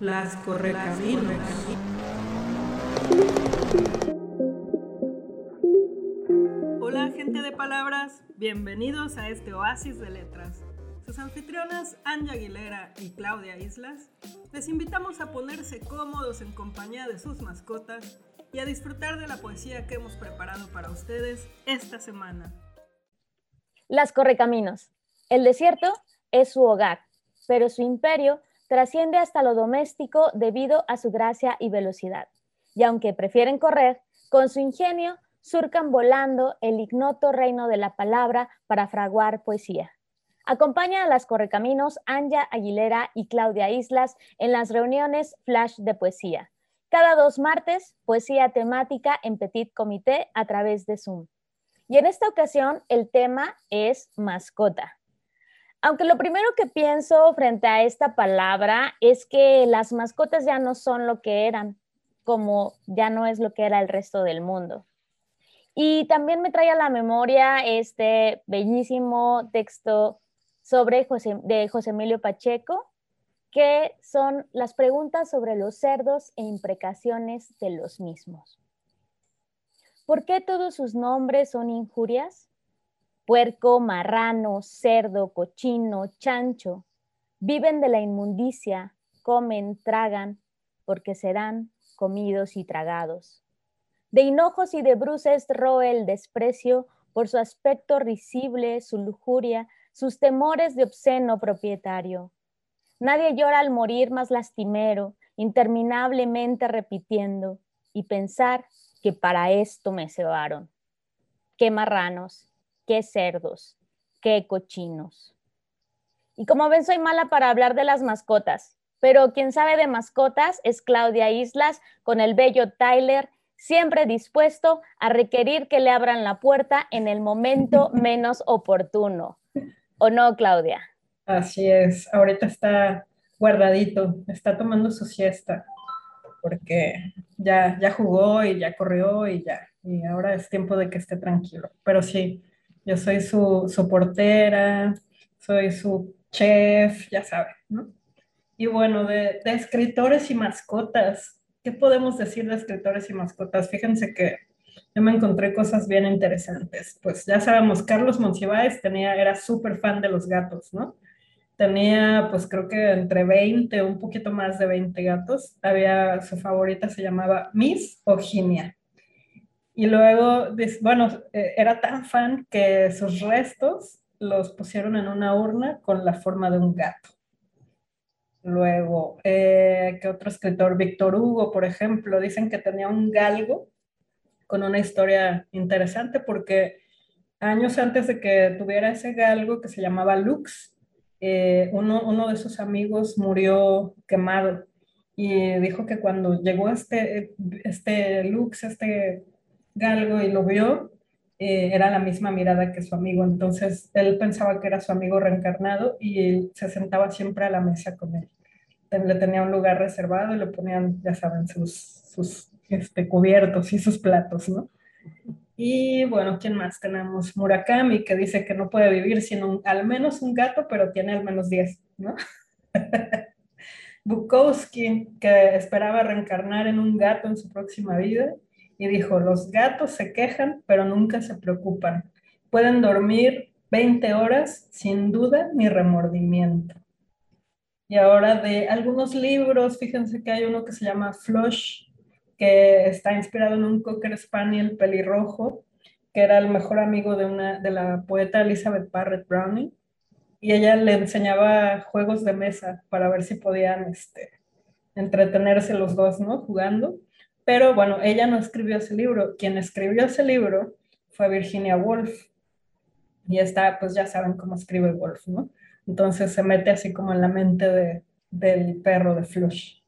Las 0.00 0.36
correcaminos. 0.36 1.24
Hola 6.80 7.10
gente 7.10 7.42
de 7.42 7.50
palabras, 7.50 8.22
bienvenidos 8.36 9.16
a 9.16 9.28
este 9.28 9.54
oasis 9.54 9.98
de 9.98 10.10
letras. 10.10 10.62
Sus 11.04 11.18
anfitrionas 11.18 11.96
Anja 12.04 12.34
Aguilera 12.34 12.94
y 13.00 13.10
Claudia 13.10 13.58
Islas 13.58 14.08
les 14.52 14.68
invitamos 14.68 15.20
a 15.20 15.32
ponerse 15.32 15.80
cómodos 15.80 16.42
en 16.42 16.52
compañía 16.52 17.08
de 17.08 17.18
sus 17.18 17.40
mascotas 17.42 18.20
y 18.52 18.60
a 18.60 18.64
disfrutar 18.64 19.18
de 19.18 19.26
la 19.26 19.38
poesía 19.38 19.88
que 19.88 19.96
hemos 19.96 20.14
preparado 20.14 20.68
para 20.68 20.90
ustedes 20.90 21.48
esta 21.66 21.98
semana. 21.98 22.54
Las 23.88 24.12
correcaminos. 24.12 24.92
El 25.28 25.42
desierto 25.42 25.92
es 26.30 26.52
su 26.52 26.62
hogar, 26.62 27.00
pero 27.48 27.68
su 27.68 27.82
imperio 27.82 28.40
trasciende 28.68 29.18
hasta 29.18 29.42
lo 29.42 29.54
doméstico 29.54 30.30
debido 30.34 30.84
a 30.86 30.96
su 30.96 31.10
gracia 31.10 31.56
y 31.58 31.70
velocidad. 31.70 32.28
Y 32.74 32.84
aunque 32.84 33.14
prefieren 33.14 33.58
correr, 33.58 34.00
con 34.30 34.48
su 34.48 34.60
ingenio 34.60 35.16
surcan 35.40 35.90
volando 35.90 36.56
el 36.60 36.78
ignoto 36.78 37.32
reino 37.32 37.68
de 37.68 37.78
la 37.78 37.96
palabra 37.96 38.50
para 38.66 38.86
fraguar 38.88 39.42
poesía. 39.42 39.90
Acompaña 40.46 41.04
a 41.04 41.08
las 41.08 41.26
correcaminos 41.26 41.98
Anja 42.06 42.42
Aguilera 42.50 43.10
y 43.14 43.28
Claudia 43.28 43.70
Islas 43.70 44.16
en 44.38 44.52
las 44.52 44.70
reuniones 44.70 45.34
Flash 45.44 45.76
de 45.76 45.94
Poesía. 45.94 46.50
Cada 46.90 47.16
dos 47.16 47.38
martes, 47.38 47.94
poesía 48.06 48.50
temática 48.50 49.18
en 49.22 49.36
Petit 49.36 49.72
Comité 49.74 50.30
a 50.32 50.46
través 50.46 50.86
de 50.86 50.96
Zoom. 50.96 51.26
Y 51.86 51.98
en 51.98 52.06
esta 52.06 52.28
ocasión 52.28 52.82
el 52.88 53.10
tema 53.10 53.56
es 53.70 54.10
mascota. 54.16 54.97
Aunque 55.80 56.04
lo 56.04 56.18
primero 56.18 56.46
que 56.56 56.66
pienso 56.66 57.32
frente 57.34 57.68
a 57.68 57.84
esta 57.84 58.14
palabra 58.16 58.94
es 59.00 59.26
que 59.26 59.64
las 59.66 59.92
mascotas 59.92 60.44
ya 60.44 60.58
no 60.58 60.74
son 60.74 61.06
lo 61.06 61.22
que 61.22 61.46
eran, 61.46 61.78
como 62.24 62.74
ya 62.86 63.10
no 63.10 63.26
es 63.26 63.38
lo 63.38 63.54
que 63.54 63.64
era 63.64 63.80
el 63.80 63.88
resto 63.88 64.24
del 64.24 64.40
mundo. 64.40 64.86
Y 65.74 66.06
también 66.08 66.42
me 66.42 66.50
trae 66.50 66.70
a 66.70 66.74
la 66.74 66.88
memoria 66.88 67.58
este 67.64 68.42
bellísimo 68.46 69.48
texto 69.52 70.20
sobre 70.62 71.06
de 71.44 71.68
José 71.68 71.90
Emilio 71.90 72.20
Pacheco, 72.20 72.90
que 73.52 73.96
son 74.02 74.48
las 74.52 74.74
preguntas 74.74 75.30
sobre 75.30 75.54
los 75.54 75.78
cerdos 75.78 76.32
e 76.34 76.42
imprecaciones 76.42 77.56
de 77.60 77.70
los 77.70 78.00
mismos. 78.00 78.58
¿Por 80.04 80.24
qué 80.24 80.40
todos 80.40 80.74
sus 80.74 80.96
nombres 80.96 81.52
son 81.52 81.70
injurias? 81.70 82.47
Puerco, 83.28 83.78
marrano, 83.78 84.62
cerdo, 84.62 85.34
cochino, 85.34 86.06
chancho, 86.18 86.86
viven 87.40 87.82
de 87.82 87.90
la 87.90 88.00
inmundicia, 88.00 88.94
comen, 89.20 89.78
tragan, 89.82 90.40
porque 90.86 91.14
serán 91.14 91.70
comidos 91.94 92.56
y 92.56 92.64
tragados. 92.64 93.44
De 94.10 94.22
hinojos 94.22 94.72
y 94.72 94.80
de 94.80 94.94
bruces 94.94 95.44
roe 95.50 95.90
el 95.90 96.06
desprecio 96.06 96.86
por 97.12 97.28
su 97.28 97.36
aspecto 97.36 97.98
risible, 97.98 98.80
su 98.80 98.96
lujuria, 98.96 99.68
sus 99.92 100.18
temores 100.18 100.74
de 100.74 100.84
obsceno 100.84 101.38
propietario. 101.38 102.32
Nadie 102.98 103.34
llora 103.34 103.58
al 103.58 103.68
morir 103.68 104.10
más 104.10 104.30
lastimero, 104.30 105.16
interminablemente 105.36 106.66
repitiendo, 106.66 107.58
y 107.92 108.04
pensar 108.04 108.64
que 109.02 109.12
para 109.12 109.50
esto 109.50 109.92
me 109.92 110.08
cebaron. 110.08 110.70
Qué 111.58 111.70
marranos, 111.70 112.47
qué 112.88 113.02
cerdos, 113.02 113.76
qué 114.22 114.46
cochinos. 114.48 115.36
Y 116.36 116.46
como 116.46 116.70
ven, 116.70 116.84
soy 116.84 116.98
mala 116.98 117.26
para 117.26 117.50
hablar 117.50 117.74
de 117.74 117.84
las 117.84 118.02
mascotas, 118.02 118.76
pero 118.98 119.34
quien 119.34 119.52
sabe 119.52 119.76
de 119.76 119.86
mascotas 119.86 120.58
es 120.64 120.80
Claudia 120.80 121.30
Islas 121.30 121.82
con 122.02 122.18
el 122.18 122.34
bello 122.34 122.72
Tyler, 122.72 123.28
siempre 123.56 124.06
dispuesto 124.06 124.80
a 124.98 125.10
requerir 125.10 125.68
que 125.68 125.80
le 125.80 125.90
abran 125.90 126.24
la 126.24 126.40
puerta 126.40 126.86
en 126.90 127.08
el 127.08 127.20
momento 127.20 127.90
menos 127.92 128.42
oportuno. 128.46 129.38
¿O 129.98 130.08
no, 130.08 130.34
Claudia? 130.36 130.80
Así 131.26 131.70
es, 131.70 132.12
ahorita 132.14 132.46
está 132.46 133.06
guardadito, 133.38 134.14
está 134.28 134.56
tomando 134.56 134.90
su 134.90 135.04
siesta, 135.04 135.66
porque 136.40 137.12
ya, 137.36 137.78
ya 137.78 137.90
jugó 137.90 138.42
y 138.44 138.58
ya 138.58 138.74
corrió 138.74 139.26
y 139.26 139.44
ya, 139.44 139.68
y 139.82 140.04
ahora 140.06 140.34
es 140.34 140.48
tiempo 140.48 140.76
de 140.76 140.88
que 140.88 140.98
esté 140.98 141.16
tranquilo. 141.16 141.70
Pero 141.84 142.00
sí, 142.00 142.42
yo 142.88 142.96
soy 142.96 143.20
su, 143.20 143.86
portera, 143.90 144.94
soy 145.36 145.70
su 145.72 146.16
chef, 146.30 147.10
ya 147.10 147.22
saben, 147.22 147.52
¿no? 147.68 147.92
Y 148.56 148.64
bueno, 148.64 149.04
de, 149.04 149.40
escritores 149.44 150.30
y 150.30 150.34
mascotas, 150.34 151.38
¿qué 151.62 151.70
podemos 151.70 152.16
decir 152.16 152.48
de 152.48 152.54
escritores 152.54 153.10
y 153.10 153.12
mascotas? 153.12 153.68
Fíjense 153.68 154.14
que 154.14 154.38
yo 154.94 155.02
me 155.02 155.12
encontré 155.12 155.52
cosas 155.52 155.86
bien 155.86 156.06
interesantes. 156.06 156.98
Pues 157.02 157.26
ya 157.26 157.40
sabemos, 157.40 157.82
Carlos 157.82 158.18
Monsiváis 158.18 158.80
tenía, 158.80 159.14
era 159.14 159.36
súper 159.36 159.76
fan 159.76 160.00
de 160.00 160.08
los 160.08 160.26
gatos, 160.26 160.72
¿no? 160.72 160.96
Tenía, 161.56 162.28
pues 162.30 162.46
creo 162.48 162.68
que 162.68 162.92
entre 162.92 163.22
20, 163.22 163.82
un 163.82 163.98
poquito 163.98 164.32
más 164.32 164.58
de 164.58 164.64
20 164.64 165.02
gatos. 165.02 165.58
Había, 165.60 166.22
su 166.22 166.38
favorita 166.38 166.88
se 166.88 167.02
llamaba 167.02 167.50
Miss 167.52 168.00
Oginia. 168.04 168.77
Y 169.78 169.86
luego, 169.86 170.56
bueno, 170.80 171.22
eh, 171.32 171.54
era 171.56 171.80
tan 171.80 172.04
fan 172.04 172.48
que 172.50 172.90
sus 172.90 173.20
restos 173.20 174.00
los 174.18 174.50
pusieron 174.50 174.96
en 174.96 175.06
una 175.06 175.36
urna 175.36 175.78
con 175.82 176.04
la 176.04 176.14
forma 176.14 176.50
de 176.50 176.58
un 176.58 176.74
gato. 176.74 177.10
Luego, 178.42 179.18
eh, 179.22 180.00
que 180.02 180.08
otro 180.08 180.30
escritor, 180.30 180.76
Víctor 180.76 181.14
Hugo, 181.14 181.52
por 181.52 181.64
ejemplo, 181.64 182.18
dicen 182.18 182.50
que 182.50 182.58
tenía 182.58 182.88
un 182.88 183.12
galgo 183.12 183.68
con 184.48 184.64
una 184.64 184.80
historia 184.80 185.46
interesante 185.52 186.18
porque 186.18 186.78
años 187.38 187.78
antes 187.78 188.08
de 188.08 188.18
que 188.18 188.56
tuviera 188.58 188.90
ese 188.90 189.12
galgo 189.12 189.60
que 189.60 189.68
se 189.68 189.80
llamaba 189.80 190.16
Lux, 190.16 190.76
eh, 191.20 191.70
uno, 191.72 192.02
uno, 192.02 192.30
de 192.30 192.36
sus 192.36 192.58
amigos 192.58 193.16
murió 193.16 193.94
quemado 194.08 194.66
y 195.14 195.54
dijo 195.60 195.86
que 195.86 196.00
cuando 196.00 196.42
llegó 196.42 196.68
este, 196.68 197.36
este 197.62 198.24
Lux, 198.24 198.64
este 198.64 199.24
galgo 199.74 200.20
y 200.20 200.30
lo 200.30 200.44
vio, 200.44 200.92
eh, 201.38 201.70
era 201.72 201.88
la 201.90 202.00
misma 202.00 202.30
mirada 202.30 202.72
que 202.72 202.82
su 202.82 202.94
amigo. 202.94 203.24
Entonces 203.24 203.90
él 203.94 204.18
pensaba 204.18 204.60
que 204.60 204.66
era 204.66 204.80
su 204.80 204.90
amigo 204.92 205.20
reencarnado 205.20 205.96
y 206.00 206.50
se 206.54 206.68
sentaba 206.68 207.10
siempre 207.10 207.44
a 207.44 207.50
la 207.50 207.60
mesa 207.60 207.96
con 207.96 208.14
él. 208.16 208.28
Le 208.90 209.14
tenía 209.16 209.42
un 209.42 209.52
lugar 209.52 209.78
reservado 209.78 210.34
y 210.34 210.38
le 210.38 210.46
ponían, 210.46 211.00
ya 211.02 211.14
saben, 211.14 211.46
sus, 211.46 211.74
sus 211.74 212.50
este, 212.68 213.06
cubiertos 213.06 213.72
y 213.72 213.78
sus 213.78 213.98
platos, 213.98 214.48
¿no? 214.48 214.68
Y 215.56 216.04
bueno, 216.04 216.38
¿quién 216.40 216.54
más? 216.54 216.80
Tenemos 216.80 217.36
Murakami, 217.36 218.04
que 218.04 218.16
dice 218.16 218.44
que 218.44 218.54
no 218.54 218.70
puede 218.70 218.90
vivir 218.90 219.22
sin 219.22 219.60
al 219.64 219.86
menos 219.86 220.22
un 220.22 220.32
gato, 220.32 220.66
pero 220.68 220.92
tiene 220.92 221.12
al 221.12 221.24
menos 221.24 221.50
10, 221.50 221.80
¿no? 221.98 222.14
Bukowski, 224.04 225.16
que 225.20 225.56
esperaba 225.56 226.02
reencarnar 226.02 226.66
en 226.66 226.78
un 226.78 226.96
gato 226.96 227.28
en 227.28 227.36
su 227.36 227.48
próxima 227.48 227.98
vida 227.98 228.34
y 228.78 228.86
dijo, 228.86 229.18
los 229.18 229.50
gatos 229.50 229.90
se 229.90 230.12
quejan, 230.12 230.62
pero 230.66 230.84
nunca 230.84 231.20
se 231.20 231.34
preocupan. 231.34 232.04
Pueden 232.48 232.80
dormir 232.80 233.50
20 233.70 234.14
horas 234.14 234.68
sin 234.70 235.12
duda 235.12 235.50
ni 235.52 235.68
remordimiento. 235.68 236.74
Y 237.88 237.96
ahora 237.96 238.36
de 238.36 238.68
algunos 238.68 239.14
libros, 239.14 239.78
fíjense 239.78 240.22
que 240.22 240.30
hay 240.30 240.44
uno 240.44 240.64
que 240.64 240.72
se 240.72 240.84
llama 240.84 241.12
Flush, 241.12 241.88
que 242.36 242.86
está 242.86 243.14
inspirado 243.14 243.56
en 243.56 243.64
un 243.64 243.82
Cocker 243.82 244.16
Spaniel 244.16 244.76
pelirrojo, 244.76 245.64
que 246.14 246.20
era 246.20 246.38
el 246.38 246.48
mejor 246.48 246.78
amigo 246.78 247.16
de, 247.16 247.24
una, 247.24 247.58
de 247.58 247.70
la 247.70 248.04
poeta 248.06 248.42
Elizabeth 248.42 248.90
Barrett 248.90 249.26
Browning. 249.26 249.74
Y 250.40 250.52
ella 250.52 250.76
le 250.76 250.92
enseñaba 250.92 251.80
juegos 251.80 252.24
de 252.24 252.32
mesa 252.32 252.84
para 252.90 253.08
ver 253.08 253.24
si 253.24 253.34
podían 253.34 253.90
este, 253.90 254.30
entretenerse 254.94 255.74
los 255.74 255.96
dos, 255.96 256.20
¿no? 256.20 256.38
Jugando. 256.42 256.96
Pero 257.48 257.74
bueno, 257.74 257.96
ella 258.02 258.26
no 258.26 258.36
escribió 258.36 258.76
ese 258.76 258.94
libro. 258.94 259.34
Quien 259.38 259.56
escribió 259.56 260.04
ese 260.04 260.22
libro 260.22 260.76
fue 261.08 261.30
Virginia 261.30 261.78
Woolf. 261.78 262.26
Y 263.26 263.38
está, 263.38 263.78
pues 263.78 263.94
ya 263.94 264.06
saben 264.06 264.34
cómo 264.34 264.54
escribe 264.54 264.92
Woolf, 264.92 265.26
¿no? 265.28 265.48
Entonces 265.86 266.30
se 266.34 266.42
mete 266.42 266.68
así 266.68 266.92
como 266.92 267.10
en 267.10 267.22
la 267.22 267.28
mente 267.28 268.04
del 268.30 268.82
perro 268.82 269.14
de 269.14 269.24
Flush. 269.24 269.80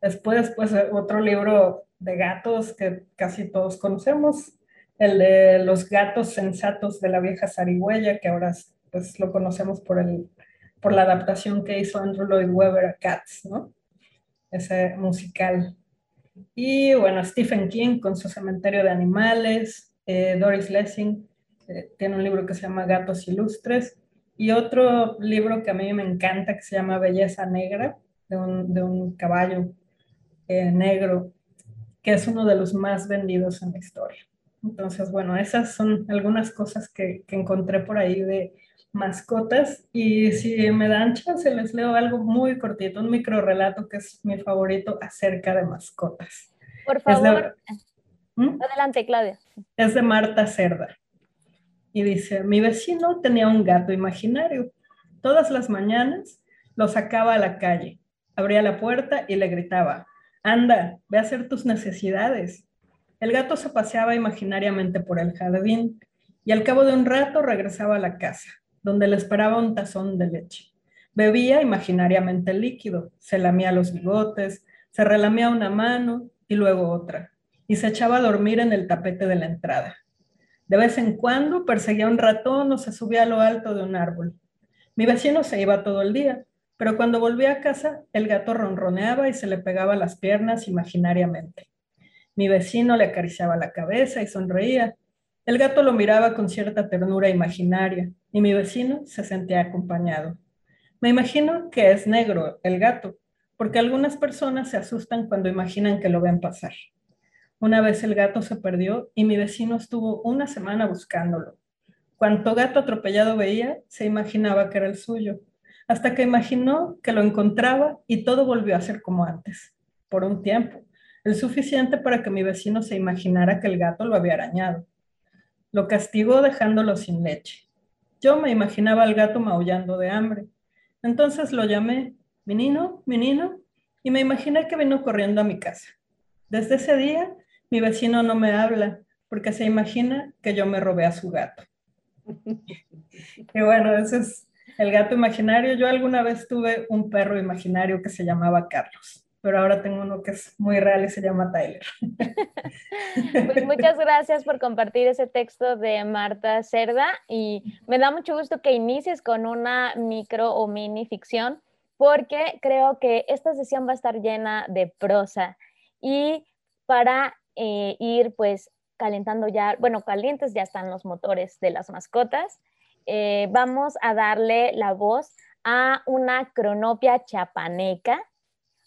Después, 0.00 0.54
pues 0.56 0.72
otro 0.90 1.20
libro 1.20 1.84
de 1.98 2.16
gatos 2.16 2.72
que 2.72 3.04
casi 3.14 3.50
todos 3.50 3.76
conocemos, 3.76 4.54
el 4.98 5.18
de 5.18 5.58
Los 5.66 5.90
gatos 5.90 6.32
sensatos 6.32 6.98
de 7.02 7.10
la 7.10 7.20
vieja 7.20 7.46
zarigüeya, 7.46 8.20
que 8.20 8.28
ahora 8.28 8.52
pues 8.90 9.20
lo 9.20 9.30
conocemos 9.30 9.82
por, 9.82 9.98
el, 9.98 10.30
por 10.80 10.94
la 10.94 11.02
adaptación 11.02 11.62
que 11.62 11.78
hizo 11.78 11.98
Andrew 11.98 12.26
Lloyd 12.26 12.48
Webber 12.48 12.86
a 12.86 12.94
Cats, 12.94 13.44
¿no? 13.44 13.70
Ese 14.50 14.96
musical. 14.96 15.76
Y 16.54 16.94
bueno, 16.94 17.24
Stephen 17.24 17.68
King 17.68 18.00
con 18.00 18.16
su 18.16 18.28
cementerio 18.28 18.82
de 18.82 18.90
animales, 18.90 19.92
eh, 20.06 20.36
Doris 20.38 20.70
Lessing 20.70 21.28
eh, 21.68 21.90
tiene 21.98 22.16
un 22.16 22.24
libro 22.24 22.46
que 22.46 22.54
se 22.54 22.62
llama 22.62 22.86
Gatos 22.86 23.28
Ilustres 23.28 23.98
y 24.36 24.50
otro 24.50 25.18
libro 25.20 25.62
que 25.62 25.70
a 25.70 25.74
mí 25.74 25.92
me 25.92 26.02
encanta 26.02 26.54
que 26.54 26.62
se 26.62 26.76
llama 26.76 26.98
Belleza 26.98 27.46
Negra, 27.46 27.98
de 28.28 28.82
un, 28.82 29.14
caballo 29.16 29.72
eh, 30.48 30.70
negro, 30.70 31.32
que 32.02 32.14
es 32.14 32.26
uno 32.26 32.46
de 32.46 32.54
los 32.54 32.72
más 32.72 33.06
vendidos 33.06 33.62
en 33.62 33.72
la 33.72 33.78
historia. 33.78 34.22
Entonces, 34.62 35.10
bueno, 35.10 35.36
esas 35.36 35.74
son 35.74 36.06
algunas 36.08 36.50
cosas 36.50 36.88
que, 36.88 37.24
que 37.26 37.36
encontré 37.36 37.80
por 37.80 37.98
ahí 37.98 38.20
de 38.22 38.54
mascotas 38.92 39.88
y 39.92 40.32
si 40.32 40.70
me 40.70 40.88
dan 40.88 41.14
chance 41.14 41.52
les 41.54 41.72
leo 41.72 41.94
algo 41.94 42.18
muy 42.18 42.58
cortito, 42.58 43.00
un 43.00 43.10
micro 43.10 43.40
relato 43.40 43.88
que 43.88 43.96
es 43.96 44.20
mi 44.22 44.38
favorito 44.38 44.98
acerca 45.00 45.54
de 45.54 45.64
mascotas. 45.64 46.54
Por 46.84 47.00
favor, 47.00 47.56
¿Mm? 48.36 48.58
adelante 48.62 49.06
Claudia. 49.06 49.38
Es 49.76 49.94
de 49.94 50.02
Marta 50.02 50.46
Cerda 50.46 50.96
y 51.92 52.02
dice, 52.02 52.44
mi 52.44 52.60
vecino 52.60 53.20
tenía 53.20 53.48
un 53.48 53.64
gato 53.64 53.92
imaginario. 53.92 54.72
Todas 55.22 55.50
las 55.50 55.70
mañanas 55.70 56.42
lo 56.76 56.88
sacaba 56.88 57.34
a 57.34 57.38
la 57.38 57.58
calle, 57.58 57.98
abría 58.36 58.62
la 58.62 58.78
puerta 58.78 59.24
y 59.28 59.36
le 59.36 59.48
gritaba, 59.48 60.06
anda, 60.42 60.98
ve 61.08 61.18
a 61.18 61.22
hacer 61.22 61.48
tus 61.48 61.64
necesidades. 61.64 62.66
El 63.20 63.32
gato 63.32 63.56
se 63.56 63.70
paseaba 63.70 64.14
imaginariamente 64.14 65.00
por 65.00 65.18
el 65.18 65.32
jardín 65.32 66.00
y 66.44 66.52
al 66.52 66.64
cabo 66.64 66.84
de 66.84 66.92
un 66.92 67.06
rato 67.06 67.40
regresaba 67.40 67.96
a 67.96 68.00
la 68.00 68.18
casa 68.18 68.61
donde 68.82 69.08
le 69.08 69.16
esperaba 69.16 69.58
un 69.58 69.74
tazón 69.74 70.18
de 70.18 70.28
leche. 70.28 70.72
Bebía 71.14 71.62
imaginariamente 71.62 72.52
el 72.52 72.60
líquido, 72.60 73.12
se 73.18 73.38
lamía 73.38 73.72
los 73.72 73.92
bigotes, 73.92 74.64
se 74.90 75.04
relamía 75.04 75.50
una 75.50 75.70
mano 75.70 76.30
y 76.48 76.54
luego 76.54 76.90
otra, 76.90 77.32
y 77.66 77.76
se 77.76 77.88
echaba 77.88 78.18
a 78.18 78.22
dormir 78.22 78.60
en 78.60 78.72
el 78.72 78.86
tapete 78.86 79.26
de 79.26 79.36
la 79.36 79.46
entrada. 79.46 79.96
De 80.66 80.76
vez 80.76 80.96
en 80.98 81.16
cuando 81.16 81.66
perseguía 81.66 82.06
un 82.06 82.18
ratón 82.18 82.72
o 82.72 82.78
se 82.78 82.92
subía 82.92 83.24
a 83.24 83.26
lo 83.26 83.40
alto 83.40 83.74
de 83.74 83.82
un 83.82 83.94
árbol. 83.94 84.34
Mi 84.96 85.06
vecino 85.06 85.44
se 85.44 85.60
iba 85.60 85.82
todo 85.82 86.02
el 86.02 86.12
día, 86.12 86.44
pero 86.76 86.96
cuando 86.96 87.20
volvía 87.20 87.52
a 87.52 87.60
casa, 87.60 88.02
el 88.12 88.26
gato 88.26 88.54
ronroneaba 88.54 89.28
y 89.28 89.34
se 89.34 89.46
le 89.46 89.58
pegaba 89.58 89.96
las 89.96 90.16
piernas 90.16 90.66
imaginariamente. 90.68 91.68
Mi 92.34 92.48
vecino 92.48 92.96
le 92.96 93.04
acariciaba 93.04 93.56
la 93.56 93.72
cabeza 93.72 94.22
y 94.22 94.26
sonreía. 94.26 94.96
El 95.44 95.58
gato 95.58 95.82
lo 95.82 95.92
miraba 95.92 96.34
con 96.34 96.48
cierta 96.48 96.88
ternura 96.88 97.28
imaginaria, 97.28 98.10
y 98.30 98.40
mi 98.40 98.54
vecino 98.54 99.02
se 99.06 99.24
sentía 99.24 99.60
acompañado. 99.60 100.38
Me 101.00 101.08
imagino 101.08 101.68
que 101.68 101.90
es 101.90 102.06
negro 102.06 102.60
el 102.62 102.78
gato, 102.78 103.18
porque 103.56 103.80
algunas 103.80 104.16
personas 104.16 104.70
se 104.70 104.76
asustan 104.76 105.26
cuando 105.26 105.48
imaginan 105.48 105.98
que 105.98 106.08
lo 106.08 106.20
ven 106.20 106.40
pasar. 106.40 106.72
Una 107.58 107.80
vez 107.80 108.04
el 108.04 108.14
gato 108.14 108.40
se 108.40 108.54
perdió 108.54 109.10
y 109.16 109.24
mi 109.24 109.36
vecino 109.36 109.76
estuvo 109.76 110.22
una 110.22 110.46
semana 110.46 110.86
buscándolo. 110.86 111.56
Cuanto 112.16 112.54
gato 112.54 112.78
atropellado 112.78 113.36
veía, 113.36 113.78
se 113.88 114.04
imaginaba 114.04 114.70
que 114.70 114.78
era 114.78 114.86
el 114.86 114.96
suyo, 114.96 115.40
hasta 115.88 116.14
que 116.14 116.22
imaginó 116.22 116.98
que 117.02 117.10
lo 117.10 117.20
encontraba 117.20 117.98
y 118.06 118.24
todo 118.24 118.46
volvió 118.46 118.76
a 118.76 118.80
ser 118.80 119.02
como 119.02 119.24
antes, 119.24 119.74
por 120.08 120.22
un 120.22 120.40
tiempo, 120.40 120.84
el 121.24 121.34
suficiente 121.34 121.98
para 121.98 122.22
que 122.22 122.30
mi 122.30 122.44
vecino 122.44 122.80
se 122.80 122.94
imaginara 122.94 123.58
que 123.58 123.66
el 123.66 123.78
gato 123.78 124.04
lo 124.04 124.14
había 124.14 124.34
arañado. 124.34 124.86
Lo 125.72 125.88
castigó 125.88 126.42
dejándolo 126.42 126.96
sin 126.96 127.22
leche. 127.22 127.68
Yo 128.20 128.36
me 128.36 128.50
imaginaba 128.50 129.02
al 129.02 129.14
gato 129.14 129.40
maullando 129.40 129.98
de 129.98 130.10
hambre. 130.10 130.46
Entonces 131.02 131.50
lo 131.50 131.64
llamé, 131.64 132.14
menino, 132.44 133.02
menino, 133.06 133.58
y 134.02 134.10
me 134.10 134.20
imaginé 134.20 134.68
que 134.68 134.76
vino 134.76 135.02
corriendo 135.02 135.40
a 135.40 135.44
mi 135.44 135.58
casa. 135.58 135.88
Desde 136.48 136.76
ese 136.76 136.96
día, 136.96 137.34
mi 137.70 137.80
vecino 137.80 138.22
no 138.22 138.34
me 138.34 138.52
habla 138.52 139.00
porque 139.28 139.52
se 139.52 139.64
imagina 139.64 140.32
que 140.42 140.54
yo 140.54 140.66
me 140.66 140.78
robé 140.78 141.06
a 141.06 141.12
su 141.12 141.30
gato. 141.30 141.64
y 142.26 143.60
bueno, 143.60 143.96
ese 143.96 144.18
es 144.18 144.46
el 144.78 144.92
gato 144.92 145.14
imaginario. 145.14 145.74
Yo 145.74 145.88
alguna 145.88 146.22
vez 146.22 146.46
tuve 146.46 146.86
un 146.90 147.10
perro 147.10 147.38
imaginario 147.38 148.02
que 148.02 148.10
se 148.10 148.24
llamaba 148.24 148.68
Carlos 148.68 149.21
pero 149.42 149.58
ahora 149.58 149.82
tengo 149.82 150.02
uno 150.02 150.22
que 150.22 150.30
es 150.30 150.54
muy 150.58 150.78
real 150.78 151.04
y 151.04 151.08
se 151.08 151.20
llama 151.20 151.52
Tyler. 151.52 151.82
Pues 153.46 153.64
muchas 153.66 153.98
gracias 153.98 154.44
por 154.44 154.58
compartir 154.58 155.06
ese 155.06 155.26
texto 155.26 155.76
de 155.76 156.02
Marta 156.04 156.62
Cerda 156.62 157.08
y 157.28 157.62
me 157.86 157.98
da 157.98 158.10
mucho 158.10 158.34
gusto 158.34 158.62
que 158.62 158.72
inicies 158.72 159.20
con 159.20 159.44
una 159.44 159.94
micro 159.96 160.54
o 160.54 160.66
mini 160.66 161.04
ficción 161.06 161.60
porque 161.98 162.58
creo 162.62 162.98
que 162.98 163.26
esta 163.28 163.54
sesión 163.54 163.86
va 163.86 163.92
a 163.92 163.94
estar 163.94 164.20
llena 164.20 164.64
de 164.68 164.94
prosa 164.98 165.58
y 166.00 166.46
para 166.86 167.34
eh, 167.56 167.96
ir 167.98 168.34
pues 168.34 168.70
calentando 168.96 169.48
ya, 169.48 169.76
bueno, 169.78 170.02
calientes 170.02 170.54
ya 170.54 170.62
están 170.62 170.88
los 170.88 171.04
motores 171.04 171.58
de 171.60 171.70
las 171.70 171.90
mascotas, 171.90 172.60
eh, 173.06 173.48
vamos 173.50 173.94
a 174.00 174.14
darle 174.14 174.72
la 174.74 174.92
voz 174.92 175.34
a 175.64 176.02
una 176.06 176.52
cronopia 176.52 177.24
chapaneca 177.24 178.22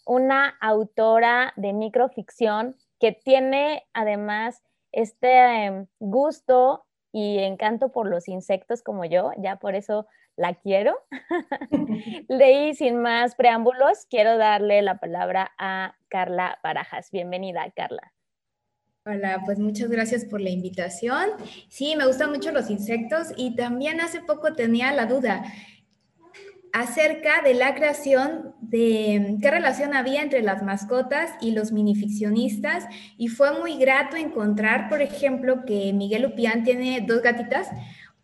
una 0.06 0.56
autora 0.60 1.52
de 1.56 1.72
microficción 1.72 2.76
que 2.98 3.12
tiene 3.12 3.86
además 3.92 4.62
este 4.92 5.66
em, 5.66 5.86
gusto 5.98 6.86
y 7.12 7.38
encanto 7.38 7.92
por 7.92 8.08
los 8.08 8.28
insectos 8.28 8.82
como 8.82 9.04
yo, 9.04 9.32
ya 9.38 9.56
por 9.56 9.74
eso 9.74 10.06
la 10.36 10.54
quiero. 10.54 10.96
Leí 12.28 12.74
sin 12.74 13.00
más 13.00 13.34
preámbulos, 13.34 14.06
quiero 14.08 14.38
darle 14.38 14.80
la 14.82 14.98
palabra 14.98 15.52
a 15.58 15.96
Carla 16.08 16.58
Barajas. 16.62 17.10
Bienvenida, 17.10 17.70
Carla. 17.74 18.12
Hola, 19.08 19.42
pues 19.44 19.60
muchas 19.60 19.88
gracias 19.88 20.24
por 20.24 20.40
la 20.40 20.50
invitación. 20.50 21.30
Sí, 21.68 21.94
me 21.94 22.06
gustan 22.06 22.30
mucho 22.30 22.50
los 22.50 22.70
insectos 22.70 23.32
y 23.36 23.54
también 23.54 24.00
hace 24.00 24.20
poco 24.20 24.54
tenía 24.54 24.92
la 24.92 25.06
duda 25.06 25.44
acerca 26.76 27.40
de 27.40 27.54
la 27.54 27.74
creación 27.74 28.54
de 28.60 29.38
qué 29.40 29.50
relación 29.50 29.94
había 29.94 30.20
entre 30.20 30.42
las 30.42 30.62
mascotas 30.62 31.30
y 31.40 31.52
los 31.52 31.72
minificcionistas. 31.72 32.84
Y 33.16 33.28
fue 33.28 33.58
muy 33.58 33.78
grato 33.78 34.16
encontrar, 34.16 34.90
por 34.90 35.00
ejemplo, 35.00 35.64
que 35.64 35.94
Miguel 35.94 36.26
Upián 36.26 36.64
tiene 36.64 37.00
dos 37.00 37.22
gatitas, 37.22 37.70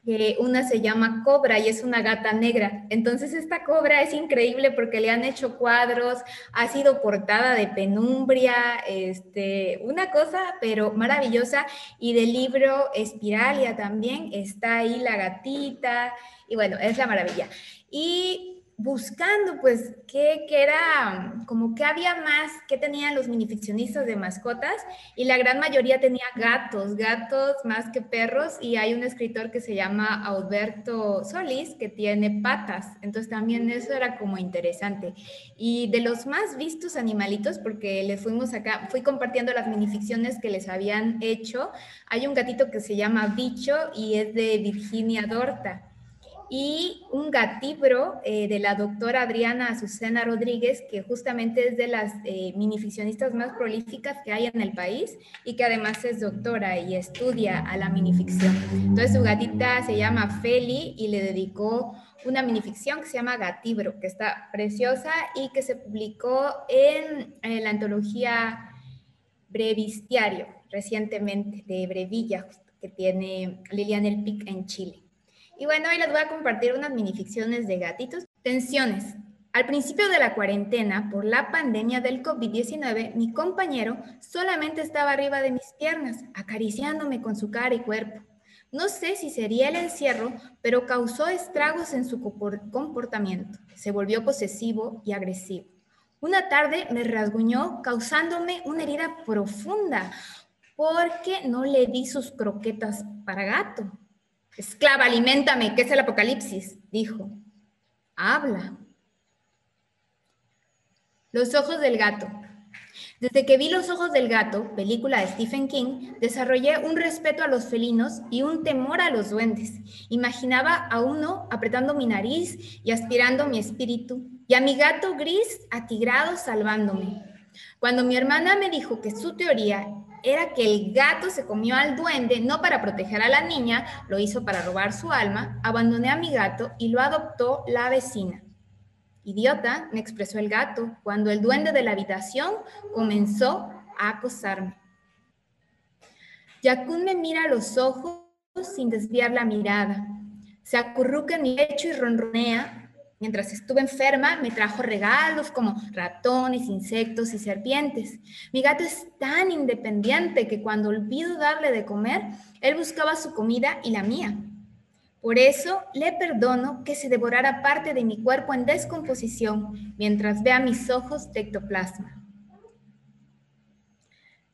que 0.05 0.37
una 0.39 0.69
se 0.69 0.83
llama 0.83 1.23
Cobra 1.25 1.61
y 1.61 1.69
es 1.69 1.83
una 1.83 2.03
gata 2.03 2.35
negra. 2.35 2.85
Entonces 2.91 3.33
esta 3.33 3.65
cobra 3.65 4.03
es 4.03 4.13
increíble 4.13 4.71
porque 4.71 5.01
le 5.01 5.09
han 5.09 5.25
hecho 5.25 5.57
cuadros, 5.57 6.19
ha 6.53 6.69
sido 6.69 7.01
portada 7.01 7.55
de 7.55 7.69
penumbria, 7.69 8.55
este, 8.87 9.81
una 9.85 10.11
cosa 10.11 10.57
pero 10.61 10.93
maravillosa. 10.93 11.67
Y 11.99 12.13
del 12.13 12.35
libro 12.35 12.91
Espiralia 12.95 13.77
también 13.77 14.29
está 14.35 14.79
ahí 14.79 14.99
la 14.99 15.17
gatita. 15.17 16.13
Y 16.49 16.57
bueno, 16.57 16.77
es 16.79 16.99
la 16.99 17.07
maravilla 17.07 17.47
y 17.93 18.53
buscando 18.79 19.61
pues 19.61 19.95
qué, 20.09 20.47
era, 20.49 21.35
como 21.47 21.75
que 21.75 21.85
había 21.85 22.17
más, 22.17 22.51
qué 22.67 22.77
tenían 22.77 23.15
los 23.15 23.29
minificcionistas 23.29 24.07
de 24.07 24.17
mascotas 24.17 24.75
y 25.15 25.25
la 25.25 25.39
gran 25.39 25.61
mayoría 25.61 26.01
tenía 26.01 26.25
gatos, 26.35 26.97
gatos 26.97 27.57
más 27.65 27.91
que 27.93 28.03
perros 28.03 28.57
y 28.61 28.77
hay 28.77 28.95
un 28.95 29.05
escritor 29.05 29.51
que 29.51 29.61
se 29.61 29.75
llama 29.75 30.27
Alberto 30.27 31.23
Solís 31.23 31.75
que 31.79 31.89
tiene 31.89 32.41
patas, 32.43 32.89
entonces 33.03 33.31
también 33.31 33.71
eso 33.71 33.93
era 33.93 34.19
como 34.19 34.37
interesante. 34.39 35.15
Y 35.57 35.89
de 35.91 36.01
los 36.01 36.27
más 36.27 36.57
vistos 36.57 36.97
animalitos, 36.97 37.59
porque 37.59 38.03
les 38.03 38.21
fuimos 38.21 38.53
acá, 38.53 38.89
fui 38.91 39.03
compartiendo 39.03 39.53
las 39.53 39.69
minificciones 39.69 40.41
que 40.41 40.51
les 40.51 40.69
habían 40.69 41.19
hecho, 41.21 41.71
hay 42.09 42.27
un 42.27 42.35
gatito 42.35 42.71
que 42.71 42.81
se 42.81 42.97
llama 42.97 43.35
Bicho 43.37 43.77
y 43.95 44.15
es 44.15 44.35
de 44.35 44.59
Virginia 44.59 45.27
Dorta 45.29 45.92
y 46.55 47.07
un 47.11 47.31
gatibro 47.31 48.21
eh, 48.27 48.47
de 48.47 48.59
la 48.59 48.75
doctora 48.75 49.23
Adriana 49.23 49.69
Azucena 49.69 50.23
Rodríguez, 50.23 50.83
que 50.91 51.03
justamente 51.03 51.67
es 51.67 51.79
de 51.79 51.87
las 51.87 52.13
eh, 52.27 52.53
minificcionistas 52.59 53.33
más 53.33 53.57
prolíficas 53.57 54.19
que 54.23 54.35
hay 54.35 54.51
en 54.53 54.61
el 54.61 54.73
país 54.73 55.17
y 55.47 55.57
que 55.57 55.65
además 55.65 56.05
es 56.05 56.21
doctora 56.21 56.79
y 56.79 56.95
estudia 56.95 57.61
a 57.61 57.79
la 57.79 57.89
minificción. 57.89 58.55
Entonces 58.75 59.15
su 59.15 59.23
gatita 59.23 59.83
se 59.87 59.97
llama 59.97 60.43
Feli 60.43 60.95
y 60.99 61.09
le 61.09 61.23
dedicó 61.23 61.97
una 62.27 62.43
minificción 62.43 63.01
que 63.01 63.07
se 63.07 63.15
llama 63.15 63.39
Gatibro, 63.39 63.99
que 63.99 64.07
está 64.07 64.51
preciosa 64.53 65.11
y 65.35 65.49
que 65.55 65.63
se 65.63 65.77
publicó 65.77 66.53
en, 66.69 67.35
en 67.41 67.65
la 67.65 67.71
antología 67.71 68.69
Brevistiario 69.49 70.49
recientemente 70.71 71.65
de 71.67 71.87
Brevilla, 71.87 72.47
que 72.79 72.91
tiene 72.91 73.63
Liliana 73.71 74.09
Elpic 74.09 74.47
en 74.47 74.67
Chile. 74.67 75.02
Y 75.59 75.67
bueno, 75.67 75.89
hoy 75.91 75.99
les 75.99 76.11
voy 76.11 76.21
a 76.21 76.29
compartir 76.29 76.75
unas 76.75 76.91
minificciones 76.91 77.67
de 77.67 77.79
gatitos. 77.79 78.27
Tensiones. 78.43 79.17
Al 79.53 79.67
principio 79.67 80.09
de 80.09 80.19
la 80.19 80.35
cuarentena, 80.35 81.11
por 81.11 81.27
la 81.27 81.51
pandemia 81.51 82.01
del 82.01 82.23
COVID-19, 82.23 83.15
mi 83.15 83.33
compañero 83.35 83.99
solamente 84.21 84.81
estaba 84.81 85.13
arriba 85.13 85.43
de 85.43 85.53
mis 85.53 85.75
piernas, 85.79 86.25
acariciándome 86.33 87.21
con 87.21 87.37
su 87.37 87.51
cara 87.51 87.75
y 87.75 87.81
cuerpo. 87.81 88.23
No 88.71 88.89
sé 88.89 89.17
si 89.17 89.29
sería 89.29 89.69
el 89.69 89.77
encierro, 89.77 90.33
pero 90.63 90.87
causó 90.87 91.29
estragos 91.29 91.93
en 91.93 92.07
su 92.07 92.23
comportamiento. 92.23 93.59
Se 93.75 93.91
volvió 93.91 94.25
posesivo 94.25 95.03
y 95.05 95.13
agresivo. 95.13 95.67
Una 96.21 96.49
tarde 96.49 96.87
me 96.91 97.05
rasguñó 97.05 97.83
causándome 97.83 98.63
una 98.65 98.85
herida 98.85 99.19
profunda 99.27 100.13
porque 100.77 101.47
no 101.47 101.65
le 101.65 101.87
di 101.87 102.07
sus 102.07 102.31
croquetas 102.31 103.05
para 103.27 103.45
gato. 103.45 103.93
Esclava, 104.57 105.05
alimentame, 105.05 105.75
¿qué 105.75 105.83
es 105.83 105.91
el 105.91 106.01
apocalipsis? 106.01 106.79
Dijo. 106.91 107.31
Habla. 108.17 108.77
Los 111.31 111.55
ojos 111.55 111.81
del 111.81 111.97
gato. 111.97 112.29
Desde 113.19 113.47
que 113.47 113.57
vi 113.57 113.71
Los 113.71 113.89
ojos 113.89 114.13
del 114.13 114.29
gato, 114.29 114.75
película 114.75 115.21
de 115.21 115.29
Stephen 115.29 115.69
King, 115.69 116.15
desarrollé 116.21 116.79
un 116.79 116.97
respeto 116.97 117.43
a 117.43 117.49
los 117.49 117.67
felinos 117.67 118.21
y 118.31 118.43
un 118.43 118.65
temor 118.65 119.01
a 119.01 119.11
los 119.11 119.31
duendes. 119.31 119.73
Imaginaba 120.11 120.75
a 120.75 121.01
uno 121.01 121.49
apretando 121.51 121.95
mi 121.95 122.07
nariz 122.07 122.81
y 122.85 122.91
aspirando 122.91 123.47
mi 123.47 123.59
espíritu, 123.59 124.29
y 124.49 124.55
a 124.55 124.61
mi 124.61 124.77
gato 124.77 125.15
gris 125.15 125.61
atigrado 125.71 126.37
salvándome. 126.37 127.23
Cuando 127.79 128.05
mi 128.05 128.17
hermana 128.17 128.57
me 128.57 128.69
dijo 128.69 129.01
que 129.01 129.13
su 129.13 129.37
teoría 129.37 129.87
era 130.23 130.55
que 130.55 130.65
el 130.65 130.93
gato 130.93 131.31
se 131.31 131.45
comió 131.47 131.75
al 131.75 131.97
duende 131.97 132.41
no 132.41 132.61
para 132.61 132.81
proteger 132.81 133.23
a 133.23 133.29
la 133.29 133.43
niña, 133.43 133.87
lo 134.09 134.19
hizo 134.19 134.45
para 134.45 134.63
robar 134.63 134.93
su 134.93 135.13
alma, 135.13 135.61
abandoné 135.63 136.11
a 136.11 136.17
mi 136.17 136.33
gato 136.33 136.73
y 136.79 136.89
lo 136.89 137.01
adoptó 137.01 137.65
la 137.67 137.89
vecina. 137.89 138.43
Idiota, 139.25 139.89
me 139.93 140.01
expresó 140.01 140.39
el 140.39 140.49
gato, 140.49 140.97
cuando 141.03 141.31
el 141.31 141.41
duende 141.41 141.73
de 141.73 141.83
la 141.83 141.93
habitación 141.93 142.55
comenzó 142.95 143.71
a 143.99 144.09
acosarme. 144.09 144.77
Yakun 146.63 147.05
me 147.05 147.15
mira 147.15 147.45
a 147.45 147.49
los 147.49 147.79
ojos 147.79 148.23
sin 148.63 148.91
desviar 148.91 149.31
la 149.31 149.45
mirada. 149.45 150.07
Se 150.63 150.77
acurruca 150.77 151.37
en 151.37 151.43
mi 151.43 151.57
pecho 151.57 151.89
y 151.89 151.93
ronronea 151.93 152.82
Mientras 153.23 153.53
estuve 153.53 153.81
enferma, 153.81 154.41
me 154.43 154.51
trajo 154.51 154.83
regalos 154.83 155.53
como 155.53 155.77
ratones, 155.93 156.63
insectos 156.63 157.33
y 157.33 157.39
serpientes. 157.39 158.19
Mi 158.53 158.63
gato 158.63 158.83
es 158.83 159.17
tan 159.21 159.53
independiente 159.53 160.49
que 160.49 160.61
cuando 160.61 160.89
olvido 160.89 161.39
darle 161.39 161.71
de 161.71 161.85
comer, 161.85 162.21
él 162.61 162.75
buscaba 162.75 163.15
su 163.15 163.33
comida 163.33 163.79
y 163.85 163.93
la 163.93 164.03
mía. 164.03 164.37
Por 165.21 165.39
eso 165.39 165.83
le 165.95 166.13
perdono 166.15 166.83
que 166.83 166.97
se 166.97 167.09
devorara 167.09 167.63
parte 167.63 167.95
de 167.95 168.05
mi 168.05 168.21
cuerpo 168.21 168.55
en 168.55 168.67
descomposición 168.67 169.95
mientras 169.97 170.43
vea 170.43 170.59
mis 170.59 170.91
ojos 170.91 171.33
de 171.33 171.43
ectoplasma. 171.43 172.25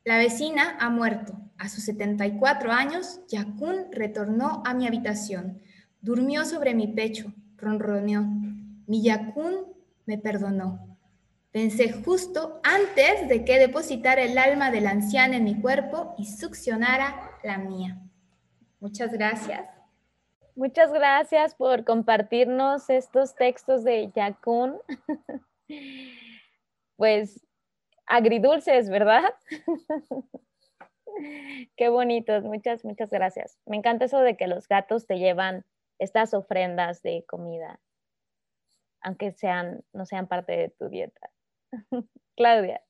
La 0.03 0.19
vecina 0.19 0.77
ha 0.79 0.91
muerto. 0.91 1.33
A 1.57 1.69
sus 1.69 1.85
74 1.85 2.71
años, 2.71 3.21
Yakun 3.29 3.91
retornó 3.91 4.61
a 4.63 4.75
mi 4.75 4.85
habitación. 4.85 5.59
Durmió 6.01 6.45
sobre 6.45 6.75
mi 6.75 6.85
pecho, 6.85 7.33
ronroneó. 7.57 8.38
Mi 8.89 9.03
Yakun 9.03 9.67
me 10.07 10.17
perdonó. 10.17 10.97
Pensé 11.51 11.91
justo 11.91 12.59
antes 12.63 13.29
de 13.29 13.45
que 13.45 13.59
depositara 13.59 14.23
el 14.23 14.35
alma 14.35 14.71
de 14.71 14.81
la 14.81 14.89
anciana 14.89 15.37
en 15.37 15.43
mi 15.43 15.61
cuerpo 15.61 16.15
y 16.17 16.25
succionara 16.25 17.37
la 17.43 17.59
mía. 17.59 18.01
Muchas 18.79 19.13
gracias. 19.13 19.69
Muchas 20.55 20.91
gracias 20.91 21.53
por 21.53 21.85
compartirnos 21.85 22.89
estos 22.89 23.35
textos 23.35 23.83
de 23.83 24.11
Yakun. 24.15 24.79
pues 26.95 27.45
agridulces, 28.07 28.89
¿verdad? 28.89 29.35
Qué 31.77 31.89
bonitos, 31.89 32.43
muchas, 32.43 32.83
muchas 32.83 33.11
gracias. 33.11 33.59
Me 33.67 33.77
encanta 33.77 34.05
eso 34.05 34.17
de 34.21 34.35
que 34.35 34.47
los 34.47 34.67
gatos 34.67 35.05
te 35.05 35.19
llevan 35.19 35.63
estas 35.99 36.33
ofrendas 36.33 37.03
de 37.03 37.23
comida 37.27 37.79
aunque 39.01 39.31
sean, 39.31 39.81
no 39.93 40.05
sean 40.05 40.27
parte 40.27 40.53
de 40.53 40.69
tu 40.69 40.89
dieta. 40.89 41.29
Claudia. 42.35 42.81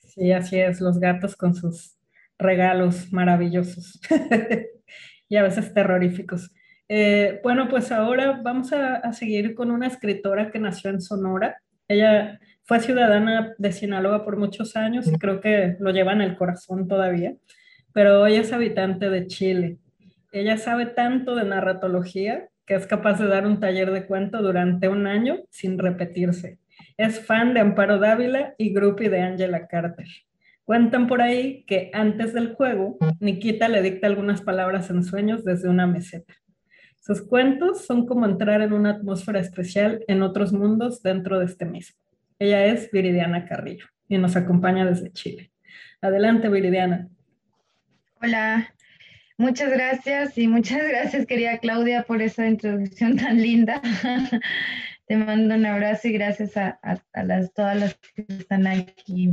Sí, 0.00 0.32
así 0.32 0.58
es, 0.58 0.80
los 0.80 0.98
gatos 0.98 1.36
con 1.36 1.54
sus 1.54 1.96
regalos 2.38 3.12
maravillosos 3.12 4.00
y 5.28 5.36
a 5.36 5.42
veces 5.42 5.72
terroríficos. 5.72 6.50
Eh, 6.88 7.40
bueno, 7.44 7.68
pues 7.68 7.92
ahora 7.92 8.40
vamos 8.42 8.72
a, 8.72 9.12
seguir 9.12 9.54
con 9.54 9.70
una 9.70 9.86
escritora 9.86 10.50
que 10.50 10.58
nació 10.58 10.90
en 10.90 11.00
Sonora. 11.00 11.62
Ella 11.86 12.40
fue 12.64 12.80
ciudadana 12.80 13.54
de 13.58 13.72
Sinaloa 13.72 14.24
por 14.24 14.36
muchos 14.36 14.74
años 14.74 15.06
y 15.06 15.12
creo 15.12 15.40
que 15.40 15.76
lo 15.78 15.92
lleva 15.92 16.12
en 16.12 16.22
el 16.22 16.36
corazón 16.36 16.88
todavía, 16.88 17.34
pero 17.92 18.22
hoy 18.22 18.34
es 18.34 18.52
habitante 18.52 19.08
de 19.08 19.26
Chile. 19.28 19.78
Ella 20.32 20.56
sabe 20.56 20.86
tanto 20.86 21.36
de 21.36 21.44
narratología 21.44 22.48
que 22.70 22.76
es 22.76 22.86
capaz 22.86 23.18
de 23.18 23.26
dar 23.26 23.48
un 23.48 23.58
taller 23.58 23.90
de 23.90 24.06
cuento 24.06 24.40
durante 24.40 24.88
un 24.88 25.08
año 25.08 25.40
sin 25.50 25.76
repetirse. 25.76 26.60
Es 26.96 27.18
fan 27.18 27.52
de 27.52 27.58
Amparo 27.58 27.98
Dávila 27.98 28.54
y 28.58 28.72
groupie 28.72 29.10
de 29.10 29.20
Angela 29.20 29.66
Carter. 29.66 30.06
Cuentan 30.64 31.08
por 31.08 31.20
ahí 31.20 31.64
que 31.64 31.90
antes 31.92 32.32
del 32.32 32.54
juego, 32.54 32.96
Nikita 33.18 33.66
le 33.66 33.82
dicta 33.82 34.06
algunas 34.06 34.42
palabras 34.42 34.88
en 34.88 35.02
sueños 35.02 35.44
desde 35.44 35.68
una 35.68 35.88
meseta. 35.88 36.32
Sus 37.00 37.22
cuentos 37.22 37.86
son 37.86 38.06
como 38.06 38.24
entrar 38.24 38.60
en 38.60 38.72
una 38.72 38.90
atmósfera 38.90 39.40
especial 39.40 40.04
en 40.06 40.22
otros 40.22 40.52
mundos 40.52 41.02
dentro 41.02 41.40
de 41.40 41.46
este 41.46 41.64
mismo. 41.64 41.98
Ella 42.38 42.66
es 42.66 42.88
Viridiana 42.92 43.46
Carrillo 43.46 43.86
y 44.08 44.16
nos 44.16 44.36
acompaña 44.36 44.86
desde 44.86 45.10
Chile. 45.10 45.50
Adelante, 46.00 46.48
Viridiana. 46.48 47.08
Hola, 48.22 48.72
Muchas 49.40 49.70
gracias 49.70 50.36
y 50.36 50.46
muchas 50.48 50.82
gracias, 50.86 51.24
querida 51.24 51.56
Claudia, 51.56 52.02
por 52.02 52.20
esa 52.20 52.46
introducción 52.46 53.16
tan 53.16 53.40
linda. 53.40 53.80
Te 55.06 55.16
mando 55.16 55.54
un 55.54 55.64
abrazo 55.64 56.08
y 56.08 56.12
gracias 56.12 56.58
a, 56.58 56.78
las, 57.14 57.50
todas 57.54 57.80
las 57.80 57.94
que 57.94 58.26
están 58.28 58.66
aquí. 58.66 59.30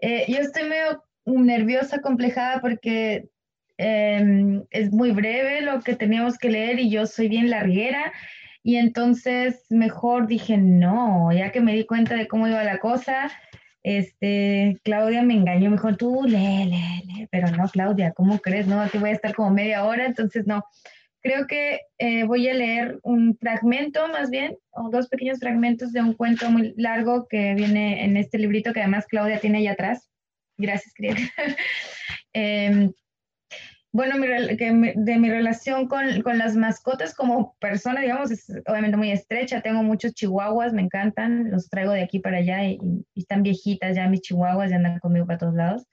Eh, 0.00 0.24
yo 0.26 0.38
estoy 0.38 0.64
medio 0.64 1.04
nerviosa, 1.24 2.00
complejada, 2.00 2.60
porque 2.60 3.28
em, 3.78 4.64
es 4.70 4.90
muy 4.90 5.12
breve 5.12 5.60
lo 5.60 5.82
que 5.82 5.94
teníamos 5.94 6.36
que 6.36 6.50
leer 6.50 6.80
y 6.80 6.90
yo 6.90 7.06
soy 7.06 7.28
bien 7.28 7.48
larguera. 7.48 8.12
Y 8.64 8.74
entonces 8.74 9.66
mejor 9.70 10.26
dije, 10.26 10.56
no, 10.56 11.30
ya 11.30 11.52
que 11.52 11.60
me 11.60 11.74
di 11.74 11.86
cuenta 11.86 12.16
de 12.16 12.26
cómo 12.26 12.48
iba 12.48 12.64
la 12.64 12.80
cosa, 12.80 13.30
este, 13.86 14.80
Claudia 14.82 15.22
me 15.22 15.34
engañó, 15.34 15.70
me 15.70 15.76
dijo, 15.76 15.96
tú 15.96 16.24
lee, 16.24 16.64
lee, 16.64 17.02
lee, 17.06 17.28
pero 17.30 17.48
no, 17.52 17.68
Claudia, 17.68 18.10
¿cómo 18.10 18.40
crees? 18.40 18.66
No, 18.66 18.80
aquí 18.80 18.98
voy 18.98 19.10
a 19.10 19.12
estar 19.12 19.32
como 19.32 19.50
media 19.50 19.84
hora, 19.84 20.06
entonces 20.06 20.44
no. 20.44 20.64
Creo 21.22 21.46
que 21.46 21.82
eh, 21.98 22.24
voy 22.24 22.48
a 22.48 22.54
leer 22.54 22.98
un 23.04 23.36
fragmento 23.38 24.08
más 24.08 24.28
bien, 24.28 24.58
o 24.72 24.90
dos 24.90 25.06
pequeños 25.06 25.38
fragmentos 25.38 25.92
de 25.92 26.00
un 26.00 26.14
cuento 26.14 26.50
muy 26.50 26.74
largo 26.76 27.28
que 27.28 27.54
viene 27.54 28.04
en 28.04 28.16
este 28.16 28.38
librito 28.38 28.72
que 28.72 28.80
además 28.80 29.06
Claudia 29.06 29.38
tiene 29.38 29.58
ahí 29.58 29.68
atrás. 29.68 30.10
Gracias, 30.58 30.92
querida. 30.92 31.18
eh, 32.34 32.90
bueno, 33.96 34.16
de 34.18 35.18
mi 35.18 35.30
relación 35.30 35.88
con, 35.88 36.22
las 36.36 36.54
mascotas 36.54 37.14
como 37.14 37.56
persona, 37.58 38.02
digamos, 38.02 38.30
es 38.30 38.46
obviamente 38.66 38.98
muy 38.98 39.10
estrecha. 39.10 39.62
Tengo 39.62 39.82
muchos 39.82 40.12
chihuahuas, 40.12 40.74
me 40.74 40.82
encantan, 40.82 41.50
los 41.50 41.70
traigo 41.70 41.92
de 41.92 42.02
aquí 42.02 42.18
para 42.18 42.36
allá 42.36 42.62
y, 42.62 42.78
están 43.14 43.42
viejitas 43.42 43.96
ya 43.96 44.06
mis 44.06 44.20
chihuahuas, 44.20 44.68
ya 44.68 44.76
andan 44.76 44.98
conmigo 44.98 45.24
para 45.24 45.38
todos 45.38 45.54
lados. 45.54 45.86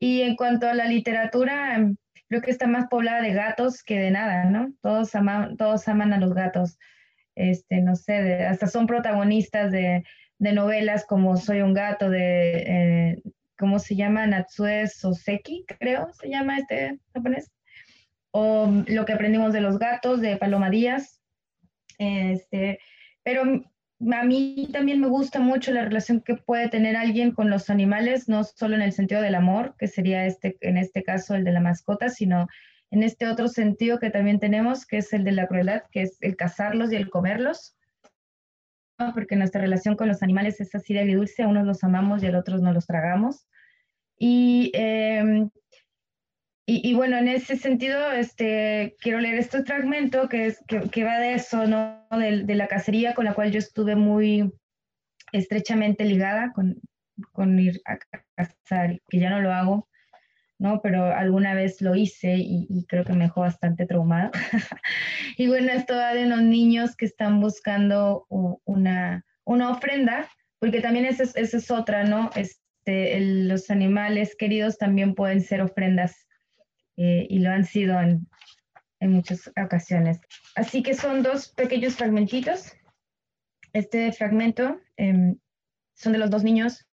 Y 0.00 0.22
en 0.22 0.34
cuanto 0.34 0.66
a 0.66 0.74
la 0.74 0.86
literatura, 0.86 1.92
creo 2.28 2.42
que 2.42 2.50
está 2.50 2.66
más 2.66 2.88
poblada 2.88 3.22
de 3.22 3.32
gatos 3.32 3.84
que 3.84 4.00
de 4.00 4.10
nada, 4.10 4.46
¿no? 4.46 4.72
Todos, 4.80 5.14
aman, 5.14 5.56
todos 5.56 5.86
aman 5.86 6.12
a 6.12 6.18
los 6.18 6.34
gatos. 6.34 6.76
Este, 7.36 7.82
no 7.82 7.94
sé, 7.94 8.44
hasta 8.46 8.66
son 8.66 8.88
protagonistas 8.88 9.70
de, 9.70 10.02
novelas 10.40 11.06
como 11.06 11.36
Soy 11.36 11.60
un 11.60 11.72
gato, 11.72 12.10
de 12.10 12.52
eh, 12.66 13.22
¿cómo 13.62 13.78
se 13.78 13.94
llama? 13.94 14.26
Natsue 14.26 14.88
Soseki, 14.88 15.64
creo, 15.78 16.12
se 16.14 16.28
llama 16.28 16.58
este 16.58 16.98
japonés. 17.14 17.52
O 18.32 18.68
Lo 18.88 19.04
que 19.04 19.12
aprendimos 19.12 19.52
de 19.52 19.60
los 19.60 19.78
gatos, 19.78 20.20
de 20.20 20.36
Paloma 20.36 20.68
Díaz. 20.68 21.22
Este, 21.96 22.80
pero 23.22 23.42
a 23.44 24.24
mí 24.24 24.68
también 24.72 25.00
me 25.00 25.06
gusta 25.06 25.38
mucho 25.38 25.70
la 25.70 25.84
relación 25.84 26.22
que 26.22 26.34
puede 26.34 26.68
tener 26.70 26.96
alguien 26.96 27.30
con 27.30 27.50
los 27.50 27.70
animales, 27.70 28.28
no 28.28 28.42
solo 28.42 28.74
en 28.74 28.82
el 28.82 28.92
sentido 28.92 29.22
del 29.22 29.36
amor, 29.36 29.76
que 29.78 29.86
sería 29.86 30.26
este, 30.26 30.56
en 30.60 30.76
este 30.76 31.04
caso 31.04 31.36
el 31.36 31.44
de 31.44 31.52
la 31.52 31.60
mascota, 31.60 32.08
sino 32.08 32.48
en 32.90 33.04
este 33.04 33.28
otro 33.28 33.46
sentido 33.46 34.00
que 34.00 34.10
también 34.10 34.40
tenemos, 34.40 34.86
que 34.86 34.98
es 34.98 35.12
el 35.12 35.22
de 35.22 35.32
la 35.32 35.46
crueldad, 35.46 35.84
que 35.92 36.02
es 36.02 36.18
el 36.20 36.34
cazarlos 36.34 36.90
y 36.90 36.96
el 36.96 37.10
comerlos 37.10 37.76
porque 39.12 39.34
nuestra 39.34 39.60
relación 39.60 39.96
con 39.96 40.06
los 40.06 40.22
animales 40.22 40.60
es 40.60 40.74
así 40.74 40.94
de 40.94 41.00
agridulce, 41.00 41.46
unos 41.46 41.66
los 41.66 41.82
amamos 41.82 42.22
y 42.22 42.26
al 42.26 42.36
otros 42.36 42.62
no 42.62 42.72
los 42.72 42.86
tragamos. 42.86 43.48
Em, 44.24 45.50
y, 46.64 46.88
y, 46.88 46.94
bueno, 46.94 47.18
en 47.18 47.26
ese 47.26 47.56
sentido, 47.56 48.12
este, 48.12 48.94
quiero 49.00 49.18
leer 49.18 49.34
este 49.38 49.64
fragmento 49.64 50.28
que, 50.28 50.46
es, 50.46 50.62
que, 50.66 51.04
va 51.04 51.18
de 51.18 51.34
eso, 51.34 51.66
¿no? 51.66 52.06
De, 52.10 52.44
de, 52.44 52.54
la 52.54 52.68
cacería 52.68 53.14
con 53.14 53.24
la 53.24 53.34
cual 53.34 53.50
yo 53.50 53.58
estuve 53.58 53.96
muy 53.96 54.52
estrechamente 55.32 56.04
ligada 56.04 56.52
con, 56.52 56.80
con 57.32 57.58
ir 57.58 57.80
a 57.84 57.98
cazar, 58.36 59.00
que 59.08 59.18
ya 59.18 59.30
no 59.30 59.40
lo 59.40 59.52
hago, 59.52 59.88
¿no? 60.58 60.80
Pero 60.82 61.06
alguna 61.06 61.54
vez 61.54 61.80
lo 61.80 61.96
hice 61.96 62.36
y, 62.38 62.86
creo 62.88 63.04
que 63.04 63.14
me 63.14 63.24
dejó 63.24 63.40
bastante 63.40 63.86
traumada. 63.86 64.30
y 65.36 65.48
bueno, 65.48 65.72
esto 65.72 65.96
va 65.96 66.14
de 66.14 66.26
unos 66.26 66.42
niños 66.42 66.94
que 66.96 67.06
están 67.06 67.40
buscando 67.40 68.26
una, 68.28 69.24
una 69.44 69.70
ofrenda, 69.70 70.28
porque 70.60 70.80
también 70.80 71.06
esa 71.06 71.24
es, 71.24 71.34
es 71.34 71.70
otra, 71.72 72.04
¿no? 72.04 72.30
Es, 72.36 72.61
este, 72.84 73.20
los 73.20 73.70
animales 73.70 74.36
queridos 74.36 74.78
también 74.78 75.14
pueden 75.14 75.40
ser 75.40 75.62
ofrendas 75.62 76.26
eh, 76.96 77.26
y 77.28 77.38
lo 77.38 77.50
han 77.50 77.64
sido 77.64 78.00
en, 78.00 78.26
en, 79.00 79.12
muchas 79.12 79.50
ocasiones. 79.62 80.20
Así 80.54 80.82
que 80.82 80.94
son 80.94 81.22
dos 81.22 81.48
pequeños 81.48 81.96
fragmentitos 81.96 82.72
este 83.72 84.12
fragmento 84.12 84.78
em, 84.96 85.38
son 85.94 86.12
de 86.12 86.18
los 86.18 86.30
dos 86.30 86.44
niños 86.44 86.86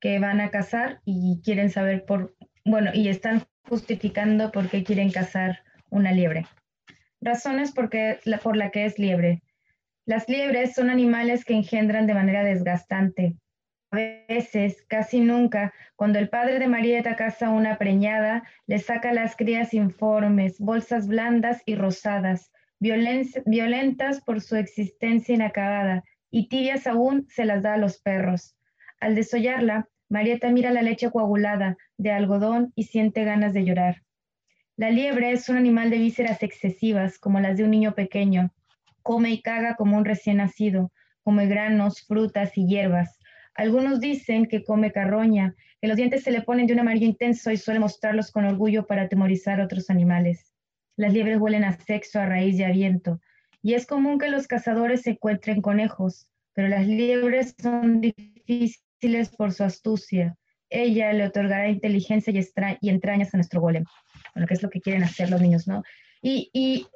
que 0.00 0.18
van 0.18 0.40
a 0.40 0.50
cazar 0.50 1.00
y 1.04 1.40
quieren 1.42 1.70
saber 1.70 2.04
por, 2.04 2.36
bueno, 2.64 2.92
y 2.94 3.08
están 3.08 3.44
justificando 3.68 4.52
por 4.52 4.68
qué 4.68 4.84
quieren 4.84 5.10
cazar 5.10 5.64
una 5.90 6.12
liebre. 6.12 6.46
Razones 7.20 7.72
por, 7.72 7.90
la, 8.24 8.38
por 8.38 8.56
la 8.56 8.70
que 8.70 8.84
es 8.84 8.98
liebre. 8.98 9.42
Las 10.04 10.28
liebres 10.28 10.74
son 10.74 10.90
animales 10.90 11.44
que 11.44 11.54
engendran 11.54 12.06
de 12.06 12.14
manera 12.14 12.44
desgastante. 12.44 13.36
Veces, 13.92 14.84
casi 14.88 15.20
nunca, 15.20 15.72
cuando 15.94 16.18
el 16.18 16.28
padre 16.28 16.58
de 16.58 16.66
Marieta 16.66 17.14
caza 17.14 17.50
una 17.50 17.78
preñada, 17.78 18.42
le 18.66 18.78
saca 18.78 19.12
las 19.12 19.36
crías 19.36 19.72
informes, 19.74 20.58
bolsas 20.58 21.06
blandas 21.06 21.62
y 21.66 21.76
rosadas, 21.76 22.50
violentas 22.78 24.20
por 24.22 24.40
su 24.40 24.56
existencia 24.56 25.34
inacabada, 25.34 26.04
y 26.30 26.48
tibias 26.48 26.86
aún 26.86 27.26
se 27.28 27.44
las 27.44 27.62
da 27.62 27.74
a 27.74 27.78
los 27.78 27.98
perros. 28.00 28.56
Al 29.00 29.14
desollarla, 29.14 29.88
Marieta 30.08 30.50
mira 30.50 30.70
la 30.72 30.82
leche 30.82 31.10
coagulada 31.10 31.76
de 31.96 32.10
algodón 32.10 32.72
y 32.74 32.84
siente 32.84 33.24
ganas 33.24 33.52
de 33.52 33.64
llorar. 33.64 34.02
La 34.76 34.90
liebre 34.90 35.32
es 35.32 35.48
un 35.48 35.56
animal 35.56 35.90
de 35.90 35.98
vísceras 35.98 36.42
excesivas, 36.42 37.18
como 37.18 37.40
las 37.40 37.56
de 37.56 37.64
un 37.64 37.70
niño 37.70 37.94
pequeño. 37.94 38.52
Come 39.02 39.30
y 39.30 39.40
caga 39.40 39.74
como 39.76 39.96
un 39.96 40.04
recién 40.04 40.38
nacido, 40.38 40.92
come 41.22 41.46
granos, 41.46 42.02
frutas 42.02 42.58
y 42.58 42.66
hierbas. 42.66 43.15
Algunos 43.56 44.00
dicen 44.00 44.46
que 44.46 44.64
come 44.64 44.92
carroña, 44.92 45.54
que 45.80 45.88
los 45.88 45.96
dientes 45.96 46.22
se 46.22 46.30
le 46.30 46.42
ponen 46.42 46.66
de 46.66 46.74
un 46.74 46.80
amarillo 46.80 47.06
intenso 47.06 47.50
y 47.50 47.56
suele 47.56 47.80
mostrarlos 47.80 48.30
con 48.30 48.44
orgullo 48.44 48.86
para 48.86 49.02
atemorizar 49.02 49.60
a 49.60 49.64
otros 49.64 49.90
animales. 49.90 50.52
Las 50.96 51.12
liebres 51.12 51.38
huelen 51.38 51.64
a 51.64 51.78
sexo, 51.78 52.20
a 52.20 52.26
raíz 52.26 52.58
y 52.58 52.64
a 52.64 52.70
viento. 52.70 53.20
Y 53.62 53.74
es 53.74 53.86
común 53.86 54.18
que 54.18 54.28
los 54.28 54.46
cazadores 54.46 55.02
se 55.02 55.10
encuentren 55.10 55.60
conejos, 55.60 56.28
pero 56.54 56.68
las 56.68 56.86
liebres 56.86 57.54
son 57.60 58.00
difíciles 58.00 59.28
por 59.36 59.52
su 59.52 59.64
astucia. 59.64 60.36
Ella 60.70 61.12
le 61.12 61.26
otorgará 61.26 61.68
inteligencia 61.68 62.32
y, 62.32 62.88
entrañas 62.88 63.34
a 63.34 63.36
nuestro 63.36 63.60
golem. 63.60 63.84
Bueno, 64.34 64.46
que 64.46 64.54
es 64.54 64.62
lo 64.62 64.70
que 64.70 64.80
quieren 64.80 65.02
hacer 65.02 65.30
los 65.30 65.40
niños, 65.40 65.66
¿no? 65.66 65.82
Y, 66.22 66.86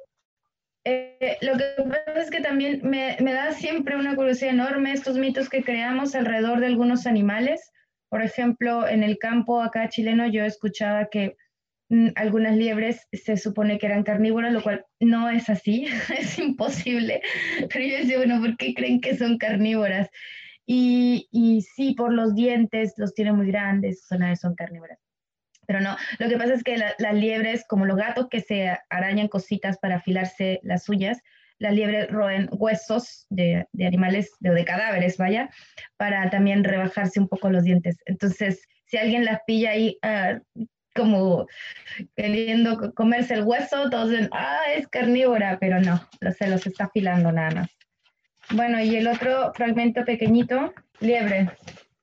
eh, 0.85 1.37
lo 1.41 1.57
que 1.57 1.83
pasa 1.83 2.21
es 2.21 2.29
que 2.29 2.41
también 2.41 2.81
me, 2.83 3.17
me, 3.21 3.33
da 3.33 3.51
siempre 3.51 3.95
una 3.95 4.15
curiosidad 4.15 4.53
enorme 4.53 4.93
estos 4.93 5.17
mitos 5.17 5.49
que 5.49 5.63
creamos 5.63 6.15
alrededor 6.15 6.59
de 6.59 6.67
algunos 6.67 7.07
animales. 7.07 7.71
Por 8.09 8.21
ejemplo, 8.21 8.87
en 8.87 9.03
el 9.03 9.17
campo 9.17 9.61
acá 9.61 9.89
chileno 9.89 10.27
yo 10.27 10.43
escuchaba 10.43 11.07
que 11.09 11.37
Mm, 11.91 12.11
algunas 12.15 12.55
liebres 12.55 13.05
se 13.11 13.35
supone 13.35 13.77
que 13.77 13.85
eran 13.85 14.03
carnívoras, 14.03 14.53
lo 14.53 14.63
cual 14.63 14.85
no 15.01 15.29
es 15.29 15.49
así, 15.49 15.87
es 16.17 16.39
imposible. 16.39 17.21
Pero 17.71 17.85
yo 17.85 17.97
decía, 17.97 18.17
bueno, 18.17 18.39
¿por 18.39 18.55
qué 18.55 18.73
creen 18.73 19.01
que 19.01 19.17
son 19.17 19.37
carnívoras? 19.37 20.09
Y, 20.65 21.27
y 21.31 21.63
sí, 21.63 21.93
por 21.93 22.13
los 22.13 22.33
dientes, 22.33 22.93
los 22.95 23.13
tienen 23.13 23.35
muy 23.35 23.47
grandes, 23.47 24.05
son, 24.05 24.21
son 24.37 24.55
carnívoras. 24.55 24.99
Pero 25.71 25.83
no, 25.85 25.95
lo 26.19 26.27
que 26.27 26.37
pasa 26.37 26.53
es 26.53 26.63
que 26.65 26.75
las 26.75 27.13
liebres, 27.13 27.63
como 27.65 27.85
los 27.85 27.95
gatos 27.95 28.27
que 28.29 28.41
se 28.41 28.77
arañan 28.89 29.29
cositas 29.29 29.77
para 29.77 29.95
afilarse 29.95 30.59
las 30.63 30.89
uñas, 30.89 31.21
las 31.59 31.73
liebres 31.73 32.11
roen 32.11 32.49
huesos 32.51 33.25
de, 33.29 33.65
de 33.71 33.87
animales, 33.87 34.31
de, 34.41 34.49
de 34.49 34.65
cadáveres, 34.65 35.15
vaya, 35.15 35.49
para 35.95 36.29
también 36.29 36.65
rebajarse 36.65 37.21
un 37.21 37.29
poco 37.29 37.49
los 37.49 37.63
dientes. 37.63 37.95
Entonces, 38.05 38.67
si 38.85 38.97
alguien 38.97 39.23
las 39.23 39.39
pilla 39.47 39.71
ahí 39.71 39.97
uh, 40.03 40.65
como 40.93 41.47
queriendo 42.17 42.93
comerse 42.93 43.35
el 43.35 43.43
hueso, 43.43 43.89
todos 43.89 44.09
dicen, 44.09 44.27
ah, 44.33 44.59
es 44.75 44.89
carnívora, 44.89 45.57
pero 45.57 45.79
no, 45.79 46.05
se 46.37 46.49
los 46.49 46.67
está 46.67 46.83
afilando 46.83 47.31
nada 47.31 47.51
más. 47.51 47.69
Bueno, 48.49 48.81
y 48.81 48.93
el 48.97 49.07
otro 49.07 49.53
fragmento 49.53 50.03
pequeñito, 50.03 50.73
liebre. 50.99 51.49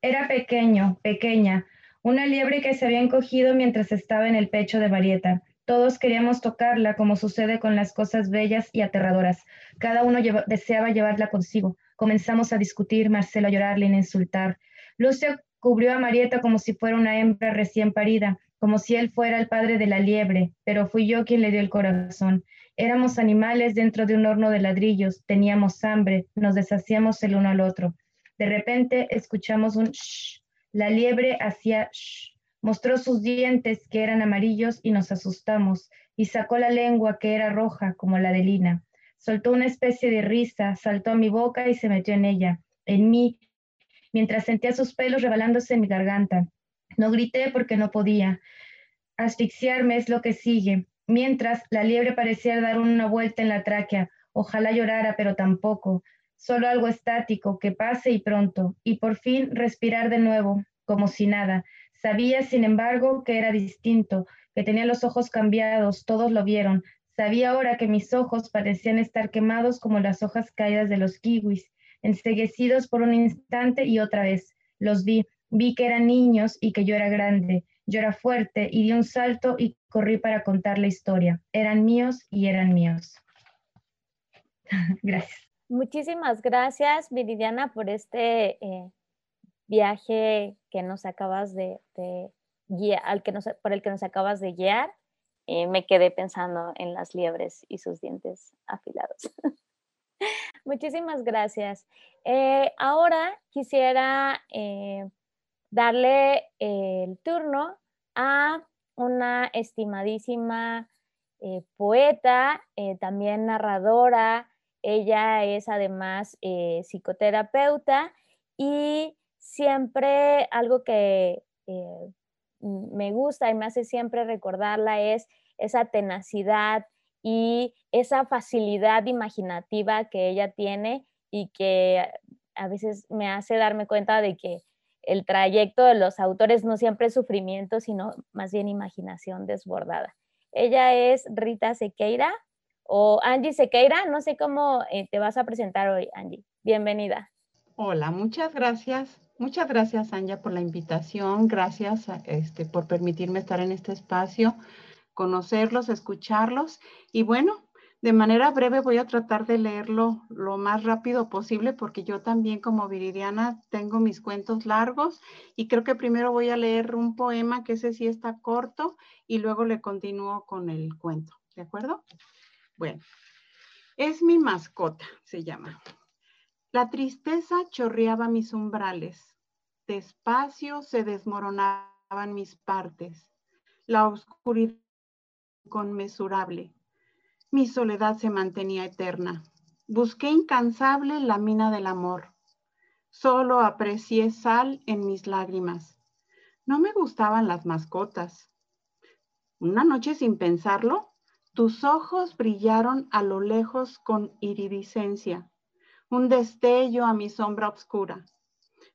Era 0.00 0.26
pequeño, 0.26 0.98
pequeña, 1.02 1.66
una 2.02 2.26
liebre 2.26 2.60
que 2.60 2.74
se 2.74 2.86
había 2.86 3.00
encogido 3.00 3.54
mientras 3.54 3.92
estaba 3.92 4.28
en 4.28 4.34
el 4.34 4.48
pecho 4.48 4.80
de 4.80 4.88
Marieta. 4.88 5.42
Todos 5.64 5.98
queríamos 5.98 6.40
tocarla, 6.40 6.94
como 6.94 7.16
sucede 7.16 7.58
con 7.58 7.76
las 7.76 7.92
cosas 7.92 8.30
bellas 8.30 8.70
y 8.72 8.80
aterradoras. 8.80 9.44
Cada 9.78 10.02
uno 10.02 10.20
deseaba 10.46 10.90
llevarla 10.90 11.28
consigo. 11.28 11.76
Comenzamos 11.96 12.52
a 12.52 12.58
discutir, 12.58 13.10
Marcelo 13.10 13.48
a 13.48 13.50
llorarle 13.50 13.86
y 13.86 13.92
a 13.92 13.96
insultar. 13.96 14.58
Lucio 14.96 15.40
cubrió 15.60 15.92
a 15.92 15.98
Marieta 15.98 16.40
como 16.40 16.58
si 16.58 16.72
fuera 16.72 16.96
una 16.96 17.18
hembra 17.18 17.52
recién 17.52 17.92
parida 17.92 18.38
como 18.58 18.78
si 18.78 18.96
él 18.96 19.10
fuera 19.10 19.38
el 19.38 19.48
padre 19.48 19.78
de 19.78 19.86
la 19.86 20.00
liebre, 20.00 20.52
pero 20.64 20.88
fui 20.88 21.06
yo 21.06 21.24
quien 21.24 21.42
le 21.42 21.50
dio 21.50 21.60
el 21.60 21.70
corazón. 21.70 22.44
Éramos 22.76 23.18
animales 23.18 23.74
dentro 23.74 24.06
de 24.06 24.14
un 24.14 24.26
horno 24.26 24.50
de 24.50 24.60
ladrillos, 24.60 25.24
teníamos 25.26 25.82
hambre, 25.84 26.26
nos 26.34 26.54
deshacíamos 26.54 27.22
el 27.22 27.36
uno 27.36 27.48
al 27.48 27.60
otro. 27.60 27.94
De 28.36 28.46
repente 28.46 29.08
escuchamos 29.10 29.76
un 29.76 29.86
shh. 29.86 30.40
La 30.72 30.90
liebre 30.90 31.38
hacía 31.40 31.90
shh. 31.92 32.36
Mostró 32.60 32.98
sus 32.98 33.22
dientes 33.22 33.86
que 33.88 34.02
eran 34.02 34.20
amarillos 34.20 34.80
y 34.82 34.90
nos 34.90 35.12
asustamos, 35.12 35.90
y 36.16 36.26
sacó 36.26 36.58
la 36.58 36.70
lengua 36.70 37.18
que 37.20 37.34
era 37.34 37.50
roja 37.50 37.94
como 37.94 38.18
la 38.18 38.32
de 38.32 38.40
Lina. 38.40 38.82
Soltó 39.16 39.52
una 39.52 39.66
especie 39.66 40.10
de 40.10 40.22
risa, 40.22 40.74
saltó 40.74 41.12
a 41.12 41.14
mi 41.14 41.28
boca 41.28 41.68
y 41.68 41.74
se 41.74 41.88
metió 41.88 42.14
en 42.14 42.24
ella, 42.24 42.60
en 42.84 43.10
mí, 43.10 43.38
mientras 44.12 44.44
sentía 44.44 44.72
sus 44.72 44.94
pelos 44.94 45.22
rebalándose 45.22 45.74
en 45.74 45.80
mi 45.80 45.86
garganta. 45.86 46.46
No 46.96 47.10
grité 47.10 47.50
porque 47.52 47.76
no 47.76 47.90
podía. 47.90 48.40
Asfixiarme 49.16 49.96
es 49.96 50.08
lo 50.08 50.20
que 50.20 50.32
sigue. 50.32 50.86
Mientras, 51.06 51.62
la 51.70 51.84
liebre 51.84 52.12
parecía 52.12 52.60
dar 52.60 52.78
una 52.78 53.06
vuelta 53.06 53.42
en 53.42 53.48
la 53.48 53.62
tráquea. 53.62 54.10
Ojalá 54.32 54.72
llorara, 54.72 55.14
pero 55.16 55.36
tampoco. 55.36 56.02
Solo 56.38 56.68
algo 56.68 56.88
estático, 56.88 57.58
que 57.58 57.72
pase 57.72 58.10
y 58.10 58.20
pronto. 58.20 58.76
Y 58.82 58.96
por 58.96 59.16
fin 59.16 59.54
respirar 59.54 60.08
de 60.08 60.18
nuevo, 60.18 60.64
como 60.86 61.06
si 61.06 61.26
nada. 61.26 61.64
Sabía, 61.92 62.42
sin 62.42 62.64
embargo, 62.64 63.24
que 63.24 63.36
era 63.36 63.52
distinto, 63.52 64.26
que 64.54 64.62
tenía 64.62 64.86
los 64.86 65.04
ojos 65.04 65.28
cambiados, 65.28 66.06
todos 66.06 66.32
lo 66.32 66.44
vieron. 66.44 66.82
Sabía 67.14 67.50
ahora 67.50 67.76
que 67.76 67.88
mis 67.88 68.14
ojos 68.14 68.48
parecían 68.48 68.98
estar 68.98 69.30
quemados 69.30 69.80
como 69.80 70.00
las 70.00 70.22
hojas 70.22 70.50
caídas 70.52 70.88
de 70.88 70.96
los 70.96 71.18
kiwis, 71.18 71.70
enseguecidos 72.00 72.88
por 72.88 73.02
un 73.02 73.12
instante 73.12 73.84
y 73.84 73.98
otra 73.98 74.22
vez. 74.22 74.54
Los 74.78 75.04
vi, 75.04 75.26
Vi 75.50 75.74
que 75.74 75.86
eran 75.86 76.06
niños 76.06 76.58
y 76.60 76.72
que 76.72 76.84
yo 76.84 76.94
era 76.94 77.08
grande. 77.08 77.64
Yo 77.86 78.00
era 78.00 78.12
fuerte 78.12 78.68
y 78.70 78.82
di 78.82 78.92
un 78.92 79.04
salto 79.04 79.56
y 79.58 79.76
corrí 79.88 80.18
para 80.18 80.42
contar 80.42 80.78
la 80.78 80.88
historia. 80.88 81.40
Eran 81.52 81.84
míos 81.84 82.26
y 82.30 82.46
eran 82.46 82.74
míos. 82.74 83.14
gracias. 85.02 85.47
Muchísimas 85.70 86.40
gracias, 86.40 87.10
Viridiana, 87.10 87.74
por 87.74 87.90
este 87.90 88.56
eh, 88.64 88.90
viaje 89.66 90.56
que 90.70 90.82
nos 90.82 91.04
acabas 91.04 91.54
de, 91.54 91.78
guiar, 92.68 93.02
por 93.60 93.74
el 93.74 93.82
que 93.82 93.90
nos 93.90 94.02
acabas 94.02 94.40
de 94.40 94.52
guiar. 94.52 94.90
Eh, 95.46 95.66
me 95.66 95.84
quedé 95.84 96.10
pensando 96.10 96.72
en 96.76 96.94
las 96.94 97.14
liebres 97.14 97.66
y 97.68 97.78
sus 97.78 98.00
dientes 98.00 98.56
afilados. 98.66 99.30
Muchísimas 100.64 101.22
gracias. 101.22 101.86
Eh, 102.24 102.72
ahora 102.78 103.38
quisiera 103.50 104.42
darle 105.70 106.44
el 106.58 107.18
turno 107.18 107.76
a 108.14 108.66
una 108.94 109.50
estimadísima 109.52 110.88
poeta, 111.76 112.62
también 113.00 113.44
narradora. 113.44 114.47
Ella 114.82 115.44
es 115.44 115.68
además 115.68 116.36
eh, 116.40 116.82
psicoterapeuta 116.84 118.12
y 118.56 119.16
siempre 119.38 120.48
algo 120.50 120.82
que 120.84 121.42
me 122.60 123.12
gusta 123.12 123.50
y 123.50 123.54
me 123.54 123.66
hace 123.66 123.84
siempre 123.84 124.24
recordarla 124.24 125.00
es 125.00 125.26
esa 125.58 125.86
tenacidad 125.86 126.86
y 127.22 127.74
esa 127.92 128.26
facilidad 128.26 129.06
imaginativa 129.06 130.04
que 130.08 130.28
ella 130.28 130.52
tiene 130.52 131.06
y 131.30 131.50
que 131.50 132.10
a 132.54 132.68
veces 132.68 133.06
me 133.10 133.28
hace 133.28 133.56
darme 133.56 133.86
cuenta 133.86 134.20
de 134.20 134.36
que 134.36 134.58
el 135.02 135.24
trayecto 135.24 135.84
de 135.84 135.94
los 135.94 136.20
autores 136.20 136.64
no 136.64 136.76
siempre 136.76 137.06
es 137.06 137.14
sufrimiento, 137.14 137.80
sino 137.80 138.12
más 138.32 138.52
bien 138.52 138.68
imaginación 138.68 139.46
desbordada. 139.46 140.14
Ella 140.52 140.94
es 140.94 141.24
Rita 141.30 141.74
Sequeira 141.74 142.32
o 142.88 143.20
Angie 143.22 143.52
Sequeira, 143.52 144.06
no 144.06 144.20
sé 144.22 144.36
cómo 144.36 144.82
eh, 144.90 145.06
te 145.10 145.18
vas 145.18 145.36
a 145.36 145.44
presentar 145.44 145.90
hoy, 145.90 146.08
Angie. 146.14 146.42
Bienvenida. 146.64 147.30
Hola, 147.76 148.10
muchas 148.10 148.54
gracias. 148.54 149.20
Muchas 149.38 149.68
gracias, 149.68 150.12
Anja, 150.12 150.40
por 150.40 150.52
la 150.52 150.60
invitación. 150.60 151.46
Gracias 151.46 152.06
este, 152.24 152.64
por 152.64 152.88
permitirme 152.88 153.38
estar 153.38 153.60
en 153.60 153.70
este 153.70 153.92
espacio, 153.92 154.56
conocerlos, 155.14 155.90
escucharlos. 155.90 156.80
Y 157.12 157.22
bueno, 157.22 157.68
de 158.00 158.12
manera 158.14 158.50
breve 158.50 158.80
voy 158.80 158.96
a 158.96 159.06
tratar 159.06 159.46
de 159.46 159.58
leerlo 159.58 160.22
lo 160.30 160.56
más 160.56 160.82
rápido 160.82 161.28
posible 161.28 161.72
porque 161.74 162.04
yo 162.04 162.22
también 162.22 162.60
como 162.60 162.88
Viridiana 162.88 163.60
tengo 163.68 164.00
mis 164.00 164.20
cuentos 164.20 164.66
largos 164.66 165.20
y 165.56 165.68
creo 165.68 165.84
que 165.84 165.94
primero 165.94 166.32
voy 166.32 166.48
a 166.48 166.56
leer 166.56 166.96
un 166.96 167.16
poema 167.16 167.64
que 167.64 167.74
ese 167.74 167.92
sí 167.92 168.06
está 168.06 168.38
corto 168.40 168.96
y 169.26 169.38
luego 169.38 169.64
le 169.64 169.80
continúo 169.80 170.46
con 170.46 170.70
el 170.70 170.96
cuento. 170.96 171.34
¿De 171.54 171.62
acuerdo? 171.62 172.02
Bueno, 172.78 173.02
es 173.96 174.22
mi 174.22 174.38
mascota, 174.38 175.04
se 175.24 175.42
llama. 175.42 175.82
La 176.70 176.90
tristeza 176.90 177.56
chorreaba 177.70 178.28
mis 178.28 178.52
umbrales. 178.52 179.34
Despacio 179.88 180.82
se 180.82 181.02
desmoronaban 181.02 182.34
mis 182.34 182.54
partes. 182.54 183.28
La 183.86 184.06
oscuridad 184.06 184.76
inconmensurable. 185.64 186.72
Mi 187.50 187.66
soledad 187.66 188.16
se 188.16 188.30
mantenía 188.30 188.84
eterna. 188.84 189.42
Busqué 189.88 190.30
incansable 190.30 191.18
la 191.18 191.38
mina 191.38 191.72
del 191.72 191.88
amor. 191.88 192.32
Solo 193.10 193.58
aprecié 193.58 194.30
sal 194.30 194.84
en 194.86 195.04
mis 195.04 195.26
lágrimas. 195.26 195.98
No 196.64 196.78
me 196.78 196.92
gustaban 196.92 197.48
las 197.48 197.66
mascotas. 197.66 198.52
Una 199.58 199.82
noche 199.82 200.14
sin 200.14 200.38
pensarlo, 200.38 201.07
tus 201.58 201.82
ojos 201.82 202.36
brillaron 202.36 203.08
a 203.10 203.24
lo 203.24 203.40
lejos 203.40 203.98
con 203.98 204.30
iridiscencia, 204.38 205.50
un 206.08 206.28
destello 206.28 207.04
a 207.04 207.14
mi 207.14 207.28
sombra 207.30 207.68
oscura. 207.68 208.24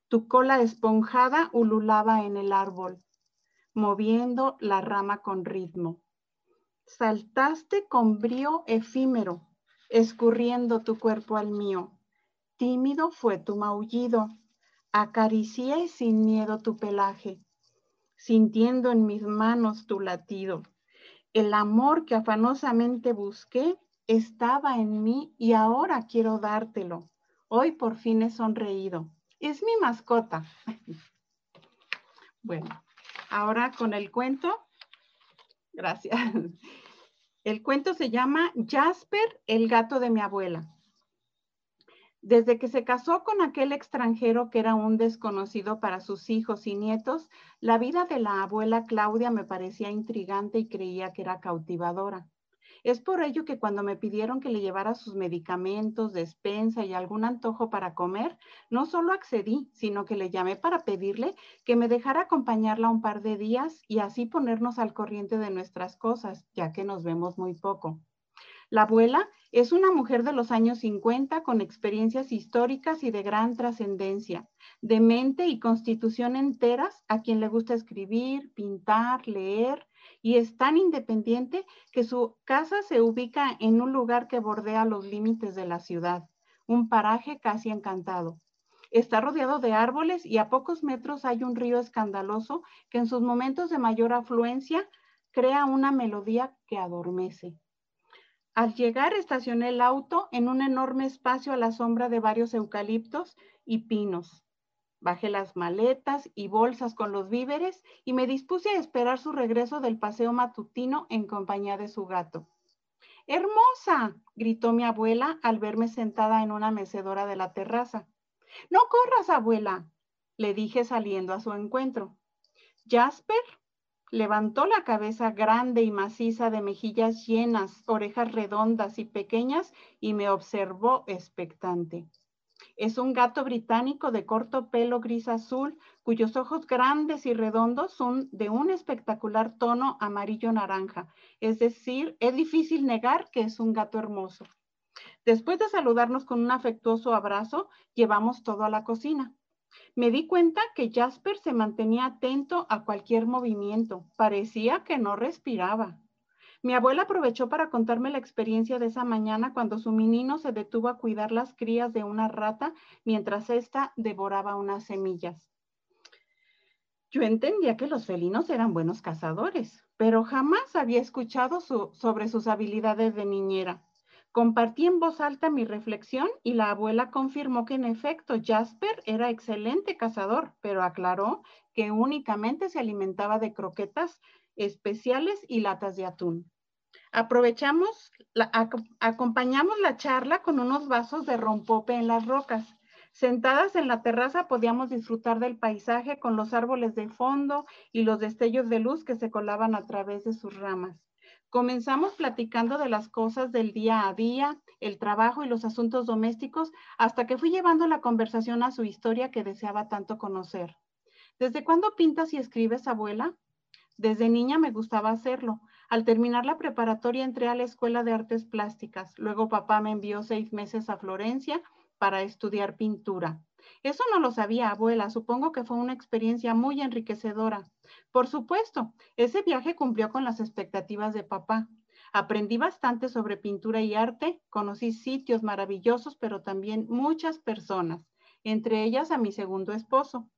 Tu 0.08 0.30
cola 0.30 0.62
esponjada 0.62 1.50
ululaba 1.52 2.24
en 2.24 2.38
el 2.38 2.54
árbol, 2.54 3.04
moviendo 3.74 4.56
la 4.62 4.80
rama 4.80 5.18
con 5.18 5.44
ritmo. 5.44 6.00
Saltaste 6.86 7.86
con 7.90 8.20
brío 8.20 8.64
efímero, 8.66 9.42
escurriendo 9.90 10.84
tu 10.84 10.98
cuerpo 10.98 11.36
al 11.36 11.50
mío. 11.50 11.92
Tímido 12.56 13.12
fue 13.12 13.40
tu 13.40 13.58
maullido, 13.58 14.30
acaricié 14.94 15.90
sin 15.90 16.24
miedo 16.24 16.60
tu 16.60 16.78
pelaje, 16.78 17.42
sintiendo 18.16 18.90
en 18.90 19.06
mis 19.06 19.22
manos 19.22 19.86
tu 19.86 20.00
latido. 20.00 20.64
El 21.34 21.54
amor 21.54 22.06
que 22.06 22.16
afanosamente 22.16 23.12
busqué 23.12 23.78
estaba 24.08 24.78
en 24.78 25.04
mí 25.04 25.34
y 25.38 25.54
ahora 25.54 26.06
quiero 26.08 26.38
dártelo. 26.38 27.10
Hoy 27.48 27.72
por 27.72 27.96
fin 27.96 28.22
he 28.22 28.30
sonreído. 28.30 29.10
Es 29.40 29.64
mi 29.64 29.76
mascota. 29.82 30.44
Bueno, 32.46 32.84
ahora 33.30 33.72
con 33.72 33.94
el 33.94 34.12
cuento. 34.12 34.54
Gracias. 35.72 36.20
El 37.46 37.64
cuento 37.64 37.94
se 37.94 38.10
llama 38.10 38.52
Jasper, 38.70 39.42
el 39.48 39.70
gato 39.70 40.02
de 40.02 40.10
mi 40.10 40.20
abuela. 40.20 40.73
Desde 42.24 42.58
que 42.58 42.70
se 42.70 42.86
casó 42.86 43.26
con 43.26 43.42
aquel 43.42 43.74
extranjero 43.74 44.50
que 44.50 44.60
era 44.60 44.76
un 44.76 44.96
desconocido 44.96 45.82
para 45.82 46.00
sus 46.00 46.30
hijos 46.30 46.68
y 46.68 46.74
nietos, 46.74 47.30
la 47.60 47.78
vida 47.78 48.06
de 48.06 48.18
la 48.18 48.44
abuela 48.44 48.86
Claudia 48.86 49.30
me 49.30 49.44
parecía 49.44 49.92
intrigante 49.92 50.58
y 50.58 50.70
creía 50.70 51.12
que 51.12 51.22
era 51.22 51.42
cautivadora. 51.42 52.30
Es 52.86 53.02
por 53.02 53.22
ello 53.22 53.44
que 53.44 53.60
cuando 53.60 53.84
me 53.84 53.98
pidieron 53.98 54.40
que 54.40 54.48
le 54.48 54.62
llevara 54.62 54.96
sus 54.96 55.16
medicamentos, 55.16 56.14
despensa 56.14 56.86
y 56.86 56.94
algún 56.94 57.26
antojo 57.26 57.70
para 57.70 57.94
comer, 57.94 58.38
no 58.70 58.86
solo 58.86 59.12
accedí, 59.12 59.70
sino 59.74 60.06
que 60.06 60.16
le 60.16 60.30
llamé 60.30 60.56
para 60.56 60.86
pedirle 60.86 61.36
que 61.66 61.76
me 61.76 61.90
dejara 61.90 62.22
acompañarla 62.22 62.90
un 62.90 63.02
par 63.02 63.22
de 63.22 63.38
días 63.38 63.82
y 63.90 64.00
así 64.00 64.26
ponernos 64.28 64.80
al 64.80 64.94
corriente 64.94 65.38
de 65.38 65.50
nuestras 65.50 65.98
cosas, 65.98 66.48
ya 66.54 66.72
que 66.72 66.86
nos 66.86 67.04
vemos 67.04 67.38
muy 67.38 67.54
poco. 67.54 68.00
La 68.74 68.82
abuela 68.82 69.30
es 69.52 69.72
una 69.72 69.92
mujer 69.92 70.24
de 70.24 70.34
los 70.34 70.50
años 70.50 70.80
50 70.80 71.44
con 71.44 71.62
experiencias 71.62 72.32
históricas 72.32 73.04
y 73.04 73.12
de 73.12 73.22
gran 73.22 73.56
trascendencia, 73.56 74.50
de 74.82 75.00
mente 75.00 75.46
y 75.46 75.60
constitución 75.60 76.36
enteras, 76.36 77.04
a 77.08 77.22
quien 77.22 77.40
le 77.40 77.50
gusta 77.50 77.76
escribir, 77.76 78.52
pintar, 78.56 79.28
leer, 79.28 79.86
y 80.24 80.38
es 80.38 80.58
tan 80.58 80.78
independiente 80.78 81.68
que 81.92 82.04
su 82.04 82.36
casa 82.46 82.82
se 82.82 83.00
ubica 83.00 83.56
en 83.60 83.80
un 83.80 83.94
lugar 83.94 84.28
que 84.28 84.40
bordea 84.40 84.86
los 84.86 85.06
límites 85.06 85.54
de 85.54 85.68
la 85.68 85.80
ciudad, 85.80 86.24
un 86.66 86.90
paraje 86.90 87.40
casi 87.40 87.70
encantado. 87.70 88.40
Está 88.90 89.22
rodeado 89.22 89.60
de 89.60 89.74
árboles 89.74 90.26
y 90.26 90.40
a 90.40 90.50
pocos 90.50 90.84
metros 90.84 91.26
hay 91.26 91.44
un 91.44 91.56
río 91.56 91.80
escandaloso 91.80 92.64
que 92.90 92.98
en 92.98 93.06
sus 93.06 93.22
momentos 93.22 93.70
de 93.70 93.78
mayor 93.78 94.14
afluencia 94.14 94.90
crea 95.30 95.66
una 95.66 95.92
melodía 95.92 96.58
que 96.66 96.80
adormece. 96.80 97.56
Al 98.56 98.76
llegar 98.76 99.16
estacioné 99.16 99.70
el 99.70 99.82
auto 99.82 100.30
en 100.32 100.48
un 100.48 100.62
enorme 100.62 101.06
espacio 101.06 101.54
a 101.54 101.58
la 101.58 101.72
sombra 101.72 102.08
de 102.08 102.20
varios 102.20 102.54
eucaliptos 102.54 103.36
y 103.66 103.88
pinos. 103.88 104.46
Bajé 105.00 105.30
las 105.30 105.56
maletas 105.56 106.30
y 106.36 106.50
bolsas 106.50 106.94
con 106.94 107.12
los 107.12 107.30
víveres 107.30 107.84
y 108.06 108.14
me 108.14 108.28
dispuse 108.28 108.70
a 108.70 108.80
esperar 108.80 109.18
su 109.18 109.32
regreso 109.32 109.80
del 109.80 109.98
paseo 109.98 110.34
matutino 110.34 111.08
en 111.10 111.26
compañía 111.26 111.78
de 111.78 111.88
su 111.88 112.06
gato. 112.06 112.48
¡Hermosa! 113.26 114.16
gritó 114.36 114.72
mi 114.72 114.84
abuela 114.84 115.40
al 115.42 115.58
verme 115.58 115.88
sentada 115.88 116.44
en 116.44 116.52
una 116.52 116.70
mecedora 116.70 117.26
de 117.26 117.36
la 117.36 117.54
terraza. 117.54 118.08
No 118.70 118.82
corras, 118.88 119.32
abuela, 119.32 119.90
le 120.38 120.54
dije 120.54 120.84
saliendo 120.84 121.34
a 121.34 121.40
su 121.40 121.54
encuentro. 121.54 122.16
Jasper 122.88 123.42
Levantó 124.14 124.68
la 124.68 124.84
cabeza 124.84 125.32
grande 125.32 125.82
y 125.82 125.90
maciza 125.90 126.52
de 126.52 126.62
mejillas 126.62 127.26
llenas, 127.26 127.82
orejas 127.88 128.32
redondas 128.32 129.00
y 129.00 129.06
pequeñas 129.06 129.74
y 130.00 130.14
me 130.14 130.30
observó 130.30 131.04
expectante. 131.08 132.06
Es 132.76 133.00
un 133.00 133.14
gato 133.14 133.44
británico 133.44 134.12
de 134.12 134.24
corto 134.24 134.70
pelo 134.70 135.00
gris 135.00 135.28
azul, 135.28 135.80
cuyos 136.04 136.36
ojos 136.36 136.68
grandes 136.68 137.26
y 137.26 137.34
redondos 137.34 137.92
son 137.94 138.30
de 138.32 138.52
un 138.52 138.70
espectacular 138.70 139.58
tono 139.58 139.98
amarillo 140.00 140.52
naranja. 140.52 141.08
Es 141.40 141.58
decir, 141.58 142.16
es 142.20 142.36
difícil 142.36 142.86
negar 142.86 143.32
que 143.32 143.42
es 143.42 143.60
un 143.60 143.74
gato 143.74 143.98
hermoso. 143.98 144.46
Después 145.26 145.58
de 145.58 145.70
saludarnos 145.70 146.24
con 146.24 146.40
un 146.40 146.52
afectuoso 146.52 147.16
abrazo, 147.16 147.68
llevamos 147.96 148.44
todo 148.44 148.64
a 148.64 148.70
la 148.70 148.84
cocina. 148.84 149.34
Me 149.96 150.12
di 150.12 150.28
cuenta 150.28 150.62
que 150.76 150.92
Jasper 150.92 151.38
se 151.38 151.54
mantenía 151.54 152.06
atento 152.06 152.66
a 152.70 152.84
cualquier 152.84 153.26
movimiento. 153.26 154.06
Parecía 154.16 154.84
que 154.84 154.98
no 154.98 155.16
respiraba. 155.16 156.00
Mi 156.62 156.74
abuela 156.74 157.02
aprovechó 157.02 157.50
para 157.50 157.70
contarme 157.70 158.10
la 158.10 158.18
experiencia 158.18 158.80
de 158.80 158.86
esa 158.86 159.04
mañana 159.04 159.54
cuando 159.54 159.80
su 159.80 159.92
menino 159.92 160.38
se 160.38 160.54
detuvo 160.54 160.88
a 160.88 160.98
cuidar 160.98 161.34
las 161.34 161.54
crías 161.54 161.92
de 161.92 162.06
una 162.06 162.30
rata 162.30 162.74
mientras 163.04 163.50
ésta 163.50 163.92
devoraba 163.98 164.56
unas 164.56 164.86
semillas. 164.86 165.52
Yo 167.12 167.22
entendía 167.22 167.78
que 167.78 167.88
los 167.88 168.06
felinos 168.06 168.50
eran 168.50 168.74
buenos 168.74 169.02
cazadores, 169.02 169.84
pero 169.98 170.24
jamás 170.24 170.76
había 170.76 171.02
escuchado 171.02 171.60
sobre 171.60 172.28
sus 172.28 172.48
habilidades 172.48 173.14
de 173.14 173.26
niñera. 173.26 173.84
Compartí 174.34 174.88
en 174.88 175.00
voz 175.00 175.22
alta 175.22 175.52
mi 175.52 175.64
reflexión 175.64 176.28
y 176.42 176.56
la 176.56 176.72
abuela 176.72 177.12
confirmó 177.12 177.66
que 177.66 177.76
en 177.76 177.86
efecto 177.86 178.34
Jasper 178.44 179.04
era 179.06 179.30
excelente 179.30 179.96
cazador, 179.96 180.56
pero 180.60 180.82
aclaró 180.82 181.44
que 181.76 181.92
únicamente 181.92 182.68
se 182.70 182.80
alimentaba 182.80 183.38
de 183.38 183.54
croquetas 183.54 184.20
especiales 184.56 185.40
y 185.48 185.60
latas 185.60 185.96
de 185.98 186.08
atún. 186.08 186.52
Aprovechamos, 187.12 188.12
acompañamos 189.00 189.80
la 189.80 189.98
charla 189.98 190.42
con 190.42 190.60
unos 190.60 190.88
vasos 190.88 191.28
de 191.28 191.38
rompope 191.38 191.94
en 191.94 192.08
las 192.08 192.26
rocas. 192.26 192.76
Sentadas 193.12 193.76
en 193.76 193.88
la 193.88 194.02
terraza 194.02 194.48
podíamos 194.48 194.90
disfrutar 194.90 195.38
del 195.38 195.60
paisaje 195.60 196.20
con 196.20 196.36
los 196.36 196.56
árboles 196.56 196.96
de 196.96 197.08
fondo 197.08 197.68
y 197.92 198.02
los 198.02 198.18
destellos 198.18 198.68
de 198.68 198.80
luz 198.80 199.06
que 199.06 199.16
se 199.16 199.30
colaban 199.30 199.76
a 199.76 199.86
través 199.86 200.24
de 200.24 200.34
sus 200.34 200.58
ramas. 200.58 201.13
Comenzamos 201.54 202.16
platicando 202.16 202.80
de 202.80 202.90
las 202.90 203.10
cosas 203.10 203.52
del 203.52 203.74
día 203.74 204.08
a 204.08 204.14
día, 204.16 204.60
el 204.80 204.98
trabajo 204.98 205.44
y 205.44 205.48
los 205.48 205.66
asuntos 205.66 206.08
domésticos, 206.08 206.72
hasta 206.98 207.28
que 207.28 207.38
fui 207.38 207.52
llevando 207.52 207.86
la 207.86 208.02
conversación 208.02 208.64
a 208.64 208.72
su 208.72 208.84
historia 208.84 209.30
que 209.30 209.44
deseaba 209.44 209.88
tanto 209.88 210.18
conocer. 210.18 210.78
¿Desde 211.38 211.64
cuándo 211.64 211.94
pintas 211.96 212.34
y 212.34 212.38
escribes, 212.38 212.88
abuela? 212.88 213.36
Desde 213.98 214.30
niña 214.30 214.58
me 214.58 214.72
gustaba 214.72 215.12
hacerlo. 215.12 215.62
Al 215.90 216.06
terminar 216.06 216.44
la 216.44 216.58
preparatoria 216.58 217.24
entré 217.24 217.48
a 217.48 217.54
la 217.54 217.66
Escuela 217.66 218.04
de 218.04 218.14
Artes 218.14 218.46
Plásticas. 218.46 219.14
Luego 219.20 219.48
papá 219.48 219.80
me 219.80 219.92
envió 219.92 220.24
seis 220.24 220.54
meses 220.54 220.90
a 220.90 220.98
Florencia 220.98 221.62
para 222.00 222.24
estudiar 222.24 222.78
pintura. 222.78 223.44
Eso 223.84 224.04
no 224.12 224.20
lo 224.20 224.32
sabía, 224.32 224.70
abuela. 224.70 225.10
Supongo 225.10 225.52
que 225.52 225.64
fue 225.64 225.78
una 225.78 225.94
experiencia 225.94 226.54
muy 226.54 226.82
enriquecedora. 226.82 227.70
Por 228.12 228.28
supuesto, 228.28 228.94
ese 229.18 229.42
viaje 229.42 229.76
cumplió 229.76 230.10
con 230.10 230.24
las 230.24 230.40
expectativas 230.40 231.14
de 231.14 231.24
papá. 231.24 231.68
Aprendí 232.12 232.58
bastante 232.58 233.10
sobre 233.10 233.38
pintura 233.38 233.82
y 233.82 233.96
arte, 233.96 234.42
conocí 234.50 234.92
sitios 234.92 235.42
maravillosos, 235.42 236.16
pero 236.16 236.44
también 236.44 236.86
muchas 236.88 237.40
personas, 237.40 238.08
entre 238.44 238.84
ellas 238.84 239.10
a 239.10 239.18
mi 239.18 239.32
segundo 239.32 239.74
esposo. 239.74 240.30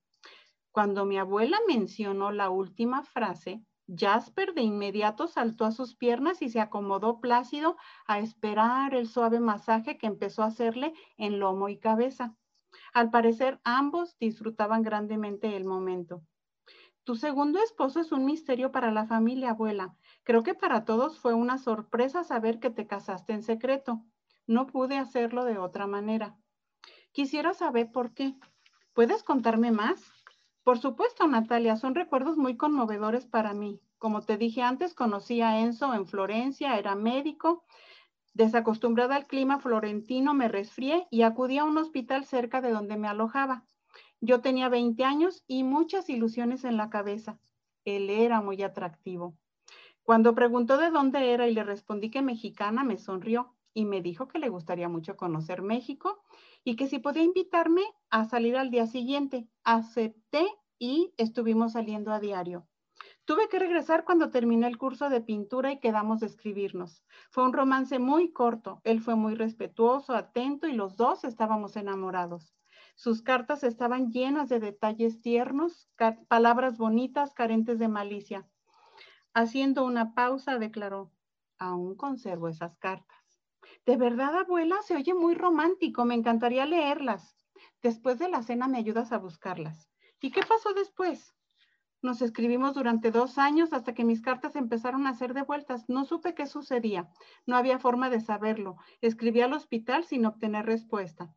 Cuando 0.72 1.04
mi 1.04 1.18
abuela 1.18 1.58
mencionó 1.68 2.32
la 2.32 2.50
última 2.50 3.02
frase, 3.02 3.62
Jasper 3.88 4.52
de 4.54 4.62
inmediato 4.62 5.28
saltó 5.28 5.64
a 5.64 5.70
sus 5.70 5.94
piernas 5.94 6.42
y 6.42 6.48
se 6.48 6.60
acomodó 6.60 7.20
plácido 7.20 7.76
a 8.06 8.18
esperar 8.18 8.94
el 8.94 9.06
suave 9.06 9.38
masaje 9.38 9.96
que 9.96 10.06
empezó 10.06 10.42
a 10.42 10.46
hacerle 10.46 10.92
en 11.16 11.38
lomo 11.38 11.68
y 11.68 11.78
cabeza. 11.78 12.36
Al 12.96 13.10
parecer, 13.10 13.60
ambos 13.62 14.16
disfrutaban 14.18 14.80
grandemente 14.80 15.54
el 15.54 15.66
momento. 15.66 16.22
Tu 17.04 17.14
segundo 17.14 17.62
esposo 17.62 18.00
es 18.00 18.10
un 18.10 18.24
misterio 18.24 18.72
para 18.72 18.90
la 18.90 19.04
familia, 19.04 19.50
abuela. 19.50 19.94
Creo 20.22 20.42
que 20.42 20.54
para 20.54 20.86
todos 20.86 21.18
fue 21.18 21.34
una 21.34 21.58
sorpresa 21.58 22.24
saber 22.24 22.58
que 22.58 22.70
te 22.70 22.86
casaste 22.86 23.34
en 23.34 23.42
secreto. 23.42 24.02
No 24.46 24.66
pude 24.66 24.96
hacerlo 24.96 25.44
de 25.44 25.58
otra 25.58 25.86
manera. 25.86 26.38
Quisiera 27.12 27.52
saber 27.52 27.92
por 27.92 28.14
qué. 28.14 28.34
¿Puedes 28.94 29.22
contarme 29.22 29.72
más? 29.72 30.02
Por 30.64 30.78
supuesto, 30.78 31.28
Natalia, 31.28 31.76
son 31.76 31.94
recuerdos 31.94 32.38
muy 32.38 32.56
conmovedores 32.56 33.26
para 33.26 33.52
mí. 33.52 33.78
Como 33.98 34.22
te 34.22 34.38
dije 34.38 34.62
antes, 34.62 34.94
conocí 34.94 35.42
a 35.42 35.60
Enzo 35.60 35.92
en 35.92 36.06
Florencia, 36.06 36.78
era 36.78 36.94
médico. 36.94 37.66
Desacostumbrada 38.36 39.16
al 39.16 39.26
clima 39.26 39.60
florentino, 39.60 40.34
me 40.34 40.48
resfrié 40.48 41.08
y 41.10 41.22
acudí 41.22 41.56
a 41.56 41.64
un 41.64 41.78
hospital 41.78 42.26
cerca 42.26 42.60
de 42.60 42.70
donde 42.70 42.98
me 42.98 43.08
alojaba. 43.08 43.64
Yo 44.20 44.42
tenía 44.42 44.68
20 44.68 45.04
años 45.04 45.42
y 45.46 45.64
muchas 45.64 46.10
ilusiones 46.10 46.64
en 46.64 46.76
la 46.76 46.90
cabeza. 46.90 47.40
Él 47.86 48.10
era 48.10 48.42
muy 48.42 48.62
atractivo. 48.62 49.38
Cuando 50.02 50.34
preguntó 50.34 50.76
de 50.76 50.90
dónde 50.90 51.32
era 51.32 51.48
y 51.48 51.54
le 51.54 51.64
respondí 51.64 52.10
que 52.10 52.20
mexicana, 52.20 52.84
me 52.84 52.98
sonrió 52.98 53.54
y 53.72 53.86
me 53.86 54.02
dijo 54.02 54.28
que 54.28 54.38
le 54.38 54.50
gustaría 54.50 54.90
mucho 54.90 55.16
conocer 55.16 55.62
México 55.62 56.22
y 56.62 56.76
que 56.76 56.88
si 56.88 56.98
podía 56.98 57.22
invitarme 57.22 57.84
a 58.10 58.26
salir 58.26 58.58
al 58.58 58.70
día 58.70 58.86
siguiente. 58.86 59.48
Acepté 59.64 60.46
y 60.78 61.14
estuvimos 61.16 61.72
saliendo 61.72 62.12
a 62.12 62.20
diario. 62.20 62.66
Tuve 63.26 63.48
que 63.48 63.58
regresar 63.58 64.04
cuando 64.04 64.30
terminé 64.30 64.68
el 64.68 64.78
curso 64.78 65.08
de 65.08 65.20
pintura 65.20 65.72
y 65.72 65.80
quedamos 65.80 66.20
de 66.20 66.26
escribirnos. 66.26 67.04
Fue 67.28 67.42
un 67.42 67.52
romance 67.52 67.98
muy 67.98 68.32
corto. 68.32 68.80
Él 68.84 69.00
fue 69.00 69.16
muy 69.16 69.34
respetuoso, 69.34 70.14
atento 70.14 70.68
y 70.68 70.72
los 70.74 70.96
dos 70.96 71.24
estábamos 71.24 71.76
enamorados. 71.76 72.54
Sus 72.94 73.22
cartas 73.22 73.64
estaban 73.64 74.12
llenas 74.12 74.48
de 74.48 74.60
detalles 74.60 75.20
tiernos, 75.20 75.90
palabras 76.28 76.78
bonitas, 76.78 77.34
carentes 77.34 77.80
de 77.80 77.88
malicia. 77.88 78.48
Haciendo 79.34 79.84
una 79.84 80.14
pausa, 80.14 80.60
declaró, 80.60 81.10
aún 81.58 81.96
conservo 81.96 82.46
esas 82.46 82.78
cartas. 82.78 83.18
De 83.84 83.96
verdad, 83.96 84.36
abuela, 84.36 84.80
se 84.82 84.94
oye 84.94 85.14
muy 85.14 85.34
romántico. 85.34 86.04
Me 86.04 86.14
encantaría 86.14 86.64
leerlas. 86.64 87.36
Después 87.82 88.20
de 88.20 88.28
la 88.28 88.44
cena 88.44 88.68
me 88.68 88.78
ayudas 88.78 89.10
a 89.10 89.18
buscarlas. 89.18 89.90
¿Y 90.20 90.30
qué 90.30 90.42
pasó 90.48 90.72
después? 90.74 91.35
Nos 92.02 92.22
escribimos 92.22 92.74
durante 92.74 93.10
dos 93.10 93.38
años 93.38 93.72
hasta 93.72 93.94
que 93.94 94.04
mis 94.04 94.20
cartas 94.20 94.54
empezaron 94.54 95.06
a 95.06 95.14
ser 95.14 95.34
devueltas. 95.34 95.88
No 95.88 96.04
supe 96.04 96.34
qué 96.34 96.46
sucedía. 96.46 97.08
No 97.46 97.56
había 97.56 97.78
forma 97.78 98.10
de 98.10 98.20
saberlo. 98.20 98.76
Escribí 99.00 99.40
al 99.40 99.54
hospital 99.54 100.04
sin 100.04 100.26
obtener 100.26 100.66
respuesta. 100.66 101.34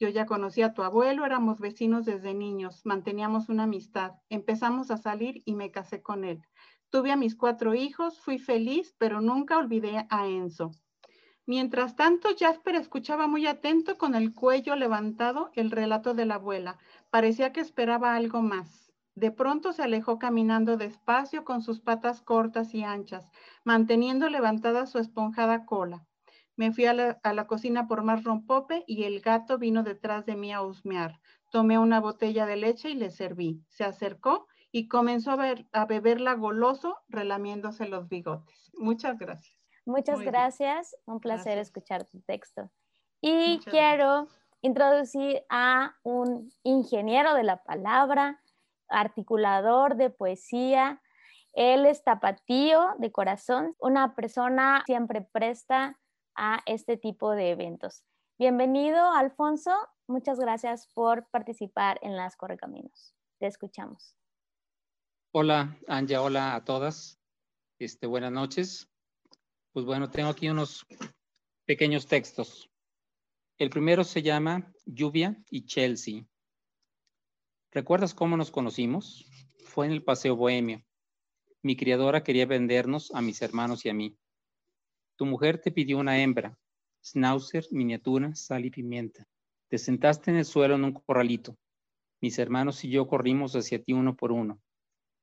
Yo 0.00 0.08
ya 0.08 0.24
conocía 0.24 0.66
a 0.66 0.72
tu 0.72 0.82
abuelo, 0.82 1.26
éramos 1.26 1.60
vecinos 1.60 2.06
desde 2.06 2.32
niños, 2.32 2.80
manteníamos 2.86 3.50
una 3.50 3.64
amistad. 3.64 4.12
Empezamos 4.30 4.90
a 4.90 4.96
salir 4.96 5.42
y 5.44 5.54
me 5.54 5.70
casé 5.70 6.00
con 6.00 6.24
él. 6.24 6.42
Tuve 6.88 7.12
a 7.12 7.16
mis 7.16 7.36
cuatro 7.36 7.74
hijos, 7.74 8.18
fui 8.18 8.38
feliz, 8.38 8.94
pero 8.98 9.20
nunca 9.20 9.58
olvidé 9.58 10.06
a 10.08 10.26
Enzo. 10.26 10.70
Mientras 11.46 11.96
tanto, 11.96 12.30
Jasper 12.38 12.76
escuchaba 12.76 13.26
muy 13.26 13.46
atento 13.46 13.98
con 13.98 14.14
el 14.14 14.32
cuello 14.32 14.74
levantado 14.74 15.50
el 15.54 15.70
relato 15.70 16.14
de 16.14 16.24
la 16.24 16.36
abuela. 16.36 16.78
Parecía 17.10 17.52
que 17.52 17.60
esperaba 17.60 18.14
algo 18.14 18.40
más. 18.40 18.89
De 19.20 19.30
pronto 19.30 19.74
se 19.74 19.82
alejó 19.82 20.18
caminando 20.18 20.78
despacio 20.78 21.44
con 21.44 21.60
sus 21.60 21.78
patas 21.82 22.22
cortas 22.22 22.72
y 22.72 22.84
anchas, 22.84 23.28
manteniendo 23.64 24.30
levantada 24.30 24.86
su 24.86 24.98
esponjada 24.98 25.66
cola. 25.66 26.06
Me 26.56 26.72
fui 26.72 26.86
a 26.86 26.94
la, 26.94 27.46
cocina 27.46 27.86
por 27.86 28.02
más 28.02 28.24
rompope 28.24 28.82
y 28.86 29.04
el 29.04 29.20
gato 29.20 29.58
vino 29.58 29.82
detrás 29.82 30.24
de 30.24 30.36
mí 30.36 30.54
a 30.54 30.62
husmear. 30.62 31.20
Tomé 31.50 31.78
una 31.78 32.00
botella 32.00 32.46
de 32.46 32.56
leche 32.56 32.88
y 32.88 32.94
le 32.94 33.10
serví. 33.10 33.62
Se 33.68 33.84
acercó 33.84 34.46
y 34.72 34.88
comenzó 34.88 35.32
a, 35.32 35.84
beberla 35.84 36.32
goloso, 36.32 36.96
relamiéndose 37.08 37.88
los 37.88 38.08
bigotes. 38.08 38.70
Muchas 38.72 39.18
gracias. 39.18 39.54
Muchas 39.84 40.20
gracias, 40.20 40.96
un 41.04 41.20
placer 41.20 41.58
escuchar 41.58 42.06
tu 42.06 42.22
texto. 42.22 42.70
Y 43.20 43.58
quiero 43.66 44.28
introducir 44.62 45.42
a 45.50 45.96
un 46.04 46.50
ingeniero 46.62 47.34
de 47.34 47.44
la 47.44 47.62
palabra, 47.62 48.40
articulador 48.90 49.96
de 49.96 50.10
poesía. 50.10 51.00
Él 51.52 51.86
es 51.86 52.04
tapatío 52.04 52.94
de 52.98 53.10
corazón, 53.10 53.74
una 53.78 54.14
persona 54.14 54.82
siempre 54.86 55.22
presta 55.22 55.98
a 56.36 56.60
este 56.66 56.96
tipo 56.96 57.32
de 57.32 57.50
eventos. 57.50 58.04
Bienvenido, 58.38 59.12
Alfonso. 59.12 59.72
Muchas 60.06 60.38
gracias 60.38 60.88
por 60.94 61.28
participar 61.30 61.98
en 62.02 62.16
las 62.16 62.36
Correcaminos. 62.36 63.14
Te 63.38 63.46
escuchamos. 63.46 64.16
Hola, 65.32 65.78
Anja, 65.86 66.22
hola 66.22 66.54
a 66.54 66.64
todas. 66.64 67.20
Este, 67.78 68.06
buenas 68.06 68.32
noches. 68.32 68.90
Pues 69.72 69.84
bueno, 69.86 70.10
tengo 70.10 70.30
aquí 70.30 70.48
unos 70.48 70.86
pequeños 71.64 72.06
textos. 72.06 72.68
El 73.58 73.70
primero 73.70 74.04
se 74.04 74.22
llama 74.22 74.72
Lluvia 74.86 75.36
y 75.50 75.66
Chelsea. 75.66 76.24
¿Recuerdas 77.72 78.14
cómo 78.14 78.36
nos 78.36 78.50
conocimos? 78.50 79.30
Fue 79.62 79.86
en 79.86 79.92
el 79.92 80.02
Paseo 80.02 80.34
Bohemio. 80.34 80.82
Mi 81.62 81.76
criadora 81.76 82.24
quería 82.24 82.44
vendernos 82.44 83.14
a 83.14 83.22
mis 83.22 83.40
hermanos 83.42 83.86
y 83.86 83.90
a 83.90 83.94
mí. 83.94 84.18
Tu 85.14 85.24
mujer 85.24 85.60
te 85.60 85.70
pidió 85.70 85.98
una 85.98 86.20
hembra, 86.20 86.58
schnauzer, 87.00 87.64
miniatura, 87.70 88.34
sal 88.34 88.64
y 88.64 88.70
pimienta. 88.70 89.24
Te 89.68 89.78
sentaste 89.78 90.32
en 90.32 90.38
el 90.38 90.46
suelo 90.46 90.74
en 90.74 90.82
un 90.82 90.94
corralito. 90.94 91.56
Mis 92.20 92.40
hermanos 92.40 92.82
y 92.82 92.90
yo 92.90 93.06
corrimos 93.06 93.54
hacia 93.54 93.80
ti 93.80 93.92
uno 93.92 94.16
por 94.16 94.32
uno. 94.32 94.60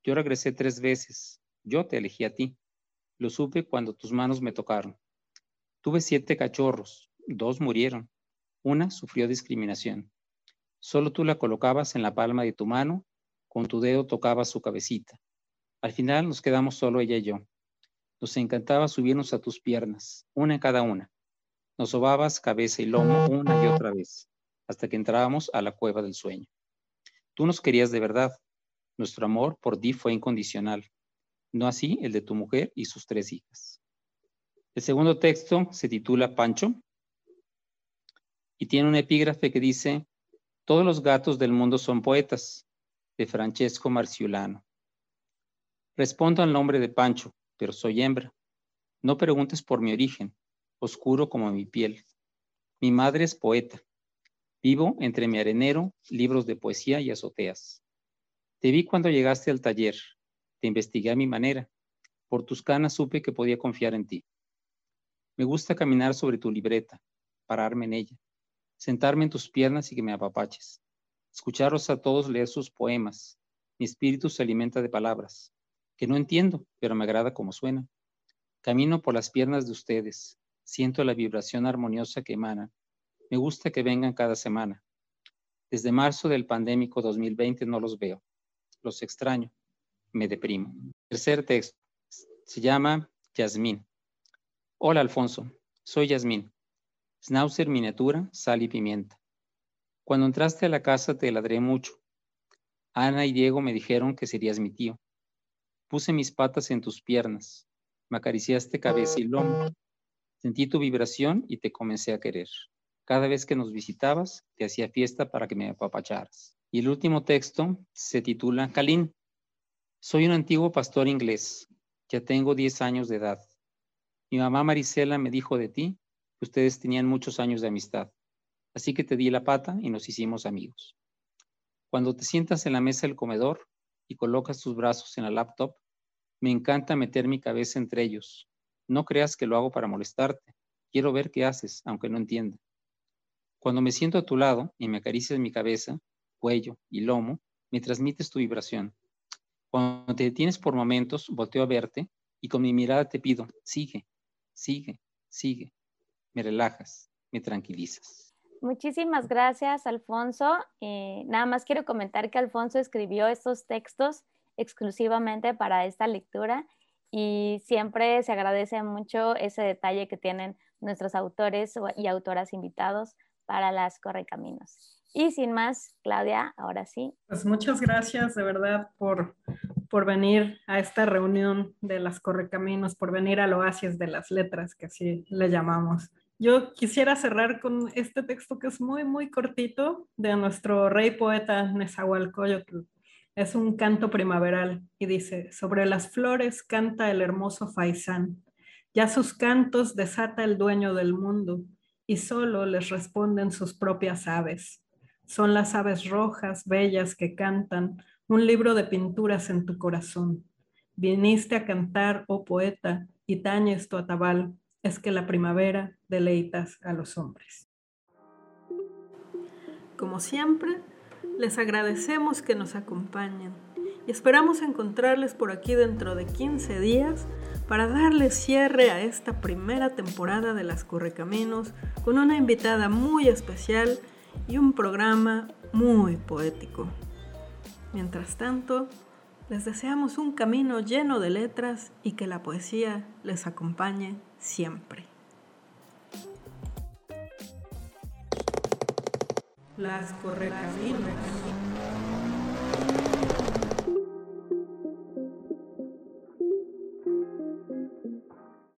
Yo 0.02 0.14
regresé 0.14 0.50
tres 0.52 0.80
veces. 0.80 1.42
Yo 1.64 1.86
te 1.86 1.98
elegí 1.98 2.24
a 2.24 2.34
ti. 2.34 2.56
Lo 3.18 3.28
supe 3.28 3.66
cuando 3.66 3.94
tus 3.94 4.10
manos 4.10 4.40
me 4.40 4.52
tocaron. 4.52 4.96
Tuve 5.82 6.00
siete 6.00 6.38
cachorros. 6.38 7.10
Dos 7.26 7.60
murieron. 7.60 8.08
Una 8.62 8.90
sufrió 8.90 9.28
discriminación. 9.28 10.10
Solo 10.80 11.12
tú 11.12 11.24
la 11.24 11.38
colocabas 11.38 11.96
en 11.96 12.02
la 12.02 12.14
palma 12.14 12.44
de 12.44 12.52
tu 12.52 12.66
mano, 12.66 13.04
con 13.48 13.66
tu 13.66 13.80
dedo 13.80 14.06
tocabas 14.06 14.48
su 14.48 14.60
cabecita. 14.60 15.18
Al 15.80 15.92
final 15.92 16.28
nos 16.28 16.42
quedamos 16.42 16.76
solo 16.76 17.00
ella 17.00 17.16
y 17.16 17.22
yo. 17.22 17.40
Nos 18.20 18.36
encantaba 18.36 18.88
subirnos 18.88 19.32
a 19.32 19.40
tus 19.40 19.60
piernas, 19.60 20.26
una 20.34 20.54
en 20.54 20.60
cada 20.60 20.82
una. 20.82 21.10
Nos 21.78 21.90
sobabas 21.90 22.40
cabeza 22.40 22.82
y 22.82 22.86
lomo 22.86 23.26
una 23.28 23.64
y 23.64 23.68
otra 23.68 23.92
vez, 23.92 24.28
hasta 24.66 24.88
que 24.88 24.96
entrábamos 24.96 25.50
a 25.52 25.62
la 25.62 25.72
cueva 25.72 26.02
del 26.02 26.14
sueño. 26.14 26.46
Tú 27.34 27.46
nos 27.46 27.60
querías 27.60 27.92
de 27.92 28.00
verdad, 28.00 28.32
nuestro 28.96 29.26
amor 29.26 29.56
por 29.60 29.78
ti 29.78 29.92
fue 29.92 30.12
incondicional, 30.12 30.84
no 31.52 31.68
así 31.68 31.98
el 32.02 32.10
de 32.10 32.20
tu 32.20 32.34
mujer 32.34 32.72
y 32.74 32.86
sus 32.86 33.06
tres 33.06 33.32
hijas. 33.32 33.80
El 34.74 34.82
segundo 34.82 35.20
texto 35.20 35.68
se 35.70 35.88
titula 35.88 36.34
Pancho 36.34 36.74
y 38.58 38.66
tiene 38.66 38.88
un 38.88 38.96
epígrafe 38.96 39.52
que 39.52 39.60
dice, 39.60 40.07
Todos 40.68 40.84
los 40.84 41.02
gatos 41.02 41.38
del 41.38 41.50
mundo 41.50 41.78
son 41.78 42.02
poetas, 42.02 42.68
de 43.16 43.24
Francesco 43.24 43.88
Marciulano. 43.88 44.66
Respondo 45.96 46.42
al 46.42 46.52
nombre 46.52 46.78
de 46.78 46.90
Pancho, 46.90 47.34
pero 47.56 47.72
soy 47.72 48.02
hembra. 48.02 48.34
No 49.00 49.16
preguntes 49.16 49.62
por 49.62 49.80
mi 49.80 49.94
origen, 49.94 50.36
oscuro 50.78 51.30
como 51.30 51.50
mi 51.50 51.64
piel. 51.64 52.04
Mi 52.82 52.92
madre 52.92 53.24
es 53.24 53.34
poeta. 53.34 53.80
Vivo 54.62 54.94
entre 55.00 55.26
mi 55.26 55.38
arenero, 55.38 55.94
libros 56.10 56.44
de 56.44 56.56
poesía 56.56 57.00
y 57.00 57.10
azoteas. 57.10 57.82
Te 58.60 58.70
vi 58.70 58.84
cuando 58.84 59.08
llegaste 59.08 59.50
al 59.50 59.62
taller. 59.62 59.96
Te 60.60 60.68
investigué 60.68 61.10
a 61.10 61.16
mi 61.16 61.26
manera. 61.26 61.70
Por 62.28 62.44
tus 62.44 62.62
canas 62.62 62.92
supe 62.92 63.22
que 63.22 63.32
podía 63.32 63.56
confiar 63.56 63.94
en 63.94 64.06
ti. 64.06 64.22
Me 65.38 65.46
gusta 65.46 65.74
caminar 65.74 66.12
sobre 66.12 66.36
tu 66.36 66.50
libreta, 66.50 67.00
pararme 67.46 67.86
en 67.86 67.94
ella, 67.94 68.18
sentarme 68.78 69.24
en 69.24 69.30
tus 69.30 69.50
piernas 69.50 69.92
y 69.92 69.96
que 69.96 70.02
me 70.02 70.14
apapaches. 70.14 70.80
Escucharlos 71.30 71.90
a 71.90 72.00
todos 72.00 72.30
leer 72.30 72.48
sus 72.48 72.70
poemas. 72.70 73.38
Mi 73.78 73.84
espíritu 73.84 74.30
se 74.30 74.42
alimenta 74.42 74.80
de 74.80 74.88
palabras, 74.88 75.52
que 75.98 76.06
no 76.06 76.16
entiendo, 76.16 76.66
pero 76.78 76.94
me 76.94 77.04
agrada 77.04 77.34
como 77.34 77.52
suenan. 77.52 77.90
Camino 78.62 79.02
por 79.02 79.12
las 79.12 79.28
piernas 79.28 79.66
de 79.66 79.72
ustedes. 79.72 80.38
Siento 80.64 81.04
la 81.04 81.12
vibración 81.12 81.66
armoniosa 81.66 82.22
que 82.22 82.32
emanan. 82.32 82.72
Me 83.30 83.36
gusta 83.36 83.70
que 83.70 83.82
vengan 83.82 84.14
cada 84.14 84.34
semana. 84.34 84.82
Desde 85.70 85.92
marzo 85.92 86.30
del 86.30 86.46
pandémico 86.46 87.02
2020 87.02 87.66
no 87.66 87.78
los 87.78 87.98
veo 87.98 88.22
los 88.82 89.02
extraño, 89.02 89.52
me 90.12 90.28
deprimo. 90.28 90.74
Tercer 91.08 91.44
texto, 91.44 91.78
se 92.44 92.60
llama 92.60 93.10
Yasmín. 93.34 93.84
Hola 94.78 95.00
Alfonso, 95.00 95.50
soy 95.82 96.08
Yasmín. 96.08 96.52
Schnauzer 97.20 97.68
miniatura, 97.68 98.28
sal 98.32 98.62
y 98.62 98.68
pimienta. 98.68 99.20
Cuando 100.04 100.26
entraste 100.26 100.66
a 100.66 100.68
la 100.68 100.82
casa 100.82 101.18
te 101.18 101.30
ladré 101.32 101.60
mucho. 101.60 101.94
Ana 102.94 103.26
y 103.26 103.32
Diego 103.32 103.60
me 103.60 103.72
dijeron 103.72 104.14
que 104.14 104.26
serías 104.26 104.60
mi 104.60 104.70
tío. 104.70 104.98
Puse 105.88 106.12
mis 106.12 106.30
patas 106.30 106.70
en 106.70 106.80
tus 106.80 107.02
piernas, 107.02 107.68
me 108.08 108.18
acariciaste 108.18 108.78
cabeza 108.78 109.20
y 109.20 109.24
lomo. 109.24 109.68
Sentí 110.38 110.68
tu 110.68 110.78
vibración 110.78 111.44
y 111.48 111.58
te 111.58 111.72
comencé 111.72 112.12
a 112.12 112.20
querer. 112.20 112.48
Cada 113.04 113.26
vez 113.26 113.44
que 113.46 113.56
nos 113.56 113.72
visitabas, 113.72 114.44
te 114.54 114.64
hacía 114.64 114.88
fiesta 114.88 115.30
para 115.30 115.48
que 115.48 115.56
me 115.56 115.70
apapacharas. 115.70 116.56
Y 116.70 116.80
el 116.80 116.88
último 116.88 117.24
texto 117.24 117.78
se 117.92 118.22
titula 118.22 118.70
Kalin. 118.70 119.12
Soy 120.00 120.26
un 120.26 120.32
antiguo 120.32 120.70
pastor 120.70 121.08
inglés. 121.08 121.68
Ya 122.08 122.24
tengo 122.24 122.54
10 122.54 122.80
años 122.82 123.08
de 123.08 123.16
edad. 123.16 123.40
Mi 124.30 124.38
mamá 124.38 124.62
Marisela 124.62 125.18
me 125.18 125.30
dijo 125.30 125.58
de 125.58 125.68
ti 125.68 125.98
ustedes 126.40 126.78
tenían 126.78 127.06
muchos 127.06 127.40
años 127.40 127.60
de 127.60 127.68
amistad. 127.68 128.10
así 128.74 128.94
que 128.94 129.02
te 129.02 129.16
di 129.16 129.30
la 129.30 129.42
pata 129.42 129.76
y 129.80 129.90
nos 129.90 130.08
hicimos 130.08 130.46
amigos. 130.46 130.96
Cuando 131.90 132.14
te 132.14 132.24
sientas 132.24 132.66
en 132.66 132.74
la 132.74 132.80
mesa 132.80 133.06
del 133.06 133.16
comedor 133.16 133.66
y 134.06 134.16
colocas 134.16 134.60
tus 134.60 134.76
brazos 134.76 135.16
en 135.18 135.24
la 135.24 135.30
laptop, 135.30 135.74
me 136.40 136.50
encanta 136.50 136.94
meter 136.94 137.26
mi 137.26 137.40
cabeza 137.40 137.78
entre 137.78 138.02
ellos. 138.02 138.48
No 138.86 139.04
creas 139.04 139.36
que 139.36 139.46
lo 139.46 139.56
hago 139.56 139.70
para 139.70 139.88
molestarte. 139.88 140.54
Quiero 140.92 141.12
ver 141.12 141.30
qué 141.30 141.44
haces, 141.44 141.82
aunque 141.84 142.08
no 142.08 142.18
entienda. 142.18 142.58
Cuando 143.58 143.80
me 143.80 143.90
siento 143.90 144.18
a 144.18 144.24
tu 144.24 144.36
lado 144.36 144.74
y 144.78 144.86
me 144.88 144.98
acaricias 144.98 145.38
mi 145.38 145.50
cabeza, 145.50 145.98
cuello 146.38 146.78
y 146.88 147.00
lomo, 147.00 147.40
me 147.70 147.80
transmites 147.80 148.30
tu 148.30 148.38
vibración. 148.38 148.94
Cuando 149.70 150.14
te 150.14 150.24
detienes 150.24 150.58
por 150.58 150.74
momentos, 150.74 151.28
volteo 151.28 151.62
a 151.62 151.66
verte 151.66 152.08
y 152.40 152.48
con 152.48 152.62
mi 152.62 152.72
mirada 152.72 153.08
te 153.08 153.18
pido, 153.18 153.48
sigue, 153.64 154.06
sigue, 154.54 155.00
sigue. 155.28 155.72
Me 156.34 156.42
relajas, 156.42 157.10
me 157.32 157.40
tranquilizas. 157.40 158.34
Muchísimas 158.60 159.28
gracias, 159.28 159.86
Alfonso. 159.86 160.58
Eh, 160.80 161.24
nada 161.26 161.46
más 161.46 161.64
quiero 161.64 161.84
comentar 161.84 162.30
que 162.30 162.38
Alfonso 162.38 162.78
escribió 162.78 163.28
estos 163.28 163.66
textos 163.66 164.24
exclusivamente 164.56 165.54
para 165.54 165.86
esta 165.86 166.06
lectura 166.06 166.66
y 167.10 167.62
siempre 167.64 168.22
se 168.22 168.32
agradece 168.32 168.82
mucho 168.82 169.36
ese 169.36 169.62
detalle 169.62 170.08
que 170.08 170.16
tienen 170.16 170.58
nuestros 170.80 171.14
autores 171.14 171.74
y 171.96 172.06
autoras 172.06 172.52
invitados 172.52 173.14
para 173.46 173.72
las 173.72 173.98
Correcaminos. 174.00 174.98
Y 175.14 175.30
sin 175.30 175.52
más, 175.52 175.94
Claudia, 176.02 176.52
ahora 176.56 176.84
sí. 176.84 177.14
Pues 177.28 177.46
muchas 177.46 177.80
gracias 177.80 178.34
de 178.34 178.42
verdad 178.42 178.90
por, 178.98 179.36
por 179.88 180.04
venir 180.04 180.60
a 180.66 180.78
esta 180.78 181.06
reunión 181.06 181.74
de 181.80 182.00
las 182.00 182.20
Correcaminos, 182.20 182.94
por 182.94 183.10
venir 183.10 183.40
al 183.40 183.52
oasis 183.52 183.98
de 183.98 184.06
las 184.06 184.30
letras, 184.30 184.74
que 184.74 184.86
así 184.86 185.24
le 185.28 185.48
llamamos. 185.50 186.10
Yo 186.38 186.72
quisiera 186.74 187.16
cerrar 187.16 187.60
con 187.60 187.90
este 187.94 188.22
texto 188.22 188.58
que 188.58 188.68
es 188.68 188.80
muy, 188.80 189.04
muy 189.04 189.30
cortito 189.30 190.08
de 190.16 190.36
nuestro 190.36 190.88
rey 190.88 191.10
poeta 191.10 191.72
Nezahualcóyotl. 191.72 192.80
Es 193.34 193.54
un 193.54 193.76
canto 193.76 194.10
primaveral 194.10 194.82
y 194.98 195.06
dice, 195.06 195.50
sobre 195.52 195.86
las 195.86 196.12
flores 196.12 196.62
canta 196.62 197.10
el 197.10 197.22
hermoso 197.22 197.68
faisán, 197.68 198.42
ya 198.94 199.06
sus 199.06 199.34
cantos 199.34 199.94
desata 199.94 200.44
el 200.44 200.58
dueño 200.58 200.94
del 200.94 201.14
mundo 201.14 201.62
y 202.06 202.16
solo 202.16 202.66
les 202.66 202.88
responden 202.88 203.52
sus 203.52 203.74
propias 203.74 204.26
aves. 204.26 204.82
Son 205.26 205.54
las 205.54 205.74
aves 205.74 206.08
rojas, 206.08 206.66
bellas, 206.66 207.14
que 207.14 207.34
cantan 207.34 208.02
un 208.28 208.46
libro 208.46 208.74
de 208.74 208.84
pinturas 208.84 209.48
en 209.48 209.64
tu 209.64 209.78
corazón. 209.78 210.44
Viniste 210.96 211.56
a 211.56 211.64
cantar, 211.64 212.24
oh 212.28 212.44
poeta, 212.44 213.08
y 213.26 213.36
tañes 213.36 213.88
tu 213.88 213.96
atabal, 213.96 214.54
es 214.82 214.98
que 214.98 215.12
la 215.12 215.26
primavera 215.26 215.96
deleitas 216.08 216.78
a 216.82 216.92
los 216.92 217.16
hombres. 217.16 217.70
Como 219.96 220.20
siempre, 220.20 220.80
les 221.38 221.56
agradecemos 221.56 222.42
que 222.42 222.54
nos 222.54 222.74
acompañen 222.74 223.52
y 224.06 224.10
esperamos 224.10 224.60
encontrarles 224.60 225.34
por 225.34 225.50
aquí 225.50 225.74
dentro 225.74 226.14
de 226.14 226.26
15 226.26 226.80
días 226.80 227.26
para 227.66 227.88
darles 227.88 228.34
cierre 228.34 228.90
a 228.90 229.00
esta 229.00 229.40
primera 229.40 229.94
temporada 229.94 230.52
de 230.52 230.64
Las 230.64 230.84
Correcaminos 230.84 231.72
con 232.04 232.18
una 232.18 232.36
invitada 232.36 232.90
muy 232.90 233.28
especial 233.28 233.98
y 234.46 234.58
un 234.58 234.74
programa 234.74 235.48
muy 235.72 236.16
poético. 236.16 236.88
Mientras 237.92 238.36
tanto, 238.36 238.88
les 239.48 239.64
deseamos 239.64 240.18
un 240.18 240.32
camino 240.32 240.80
lleno 240.80 241.20
de 241.20 241.30
letras 241.30 241.90
y 242.02 242.12
que 242.12 242.26
la 242.26 242.42
poesía 242.42 243.06
les 243.22 243.46
acompañe 243.46 244.16
siempre. 244.38 245.04
Las 249.78 250.12
correcaminos. 250.14 252.17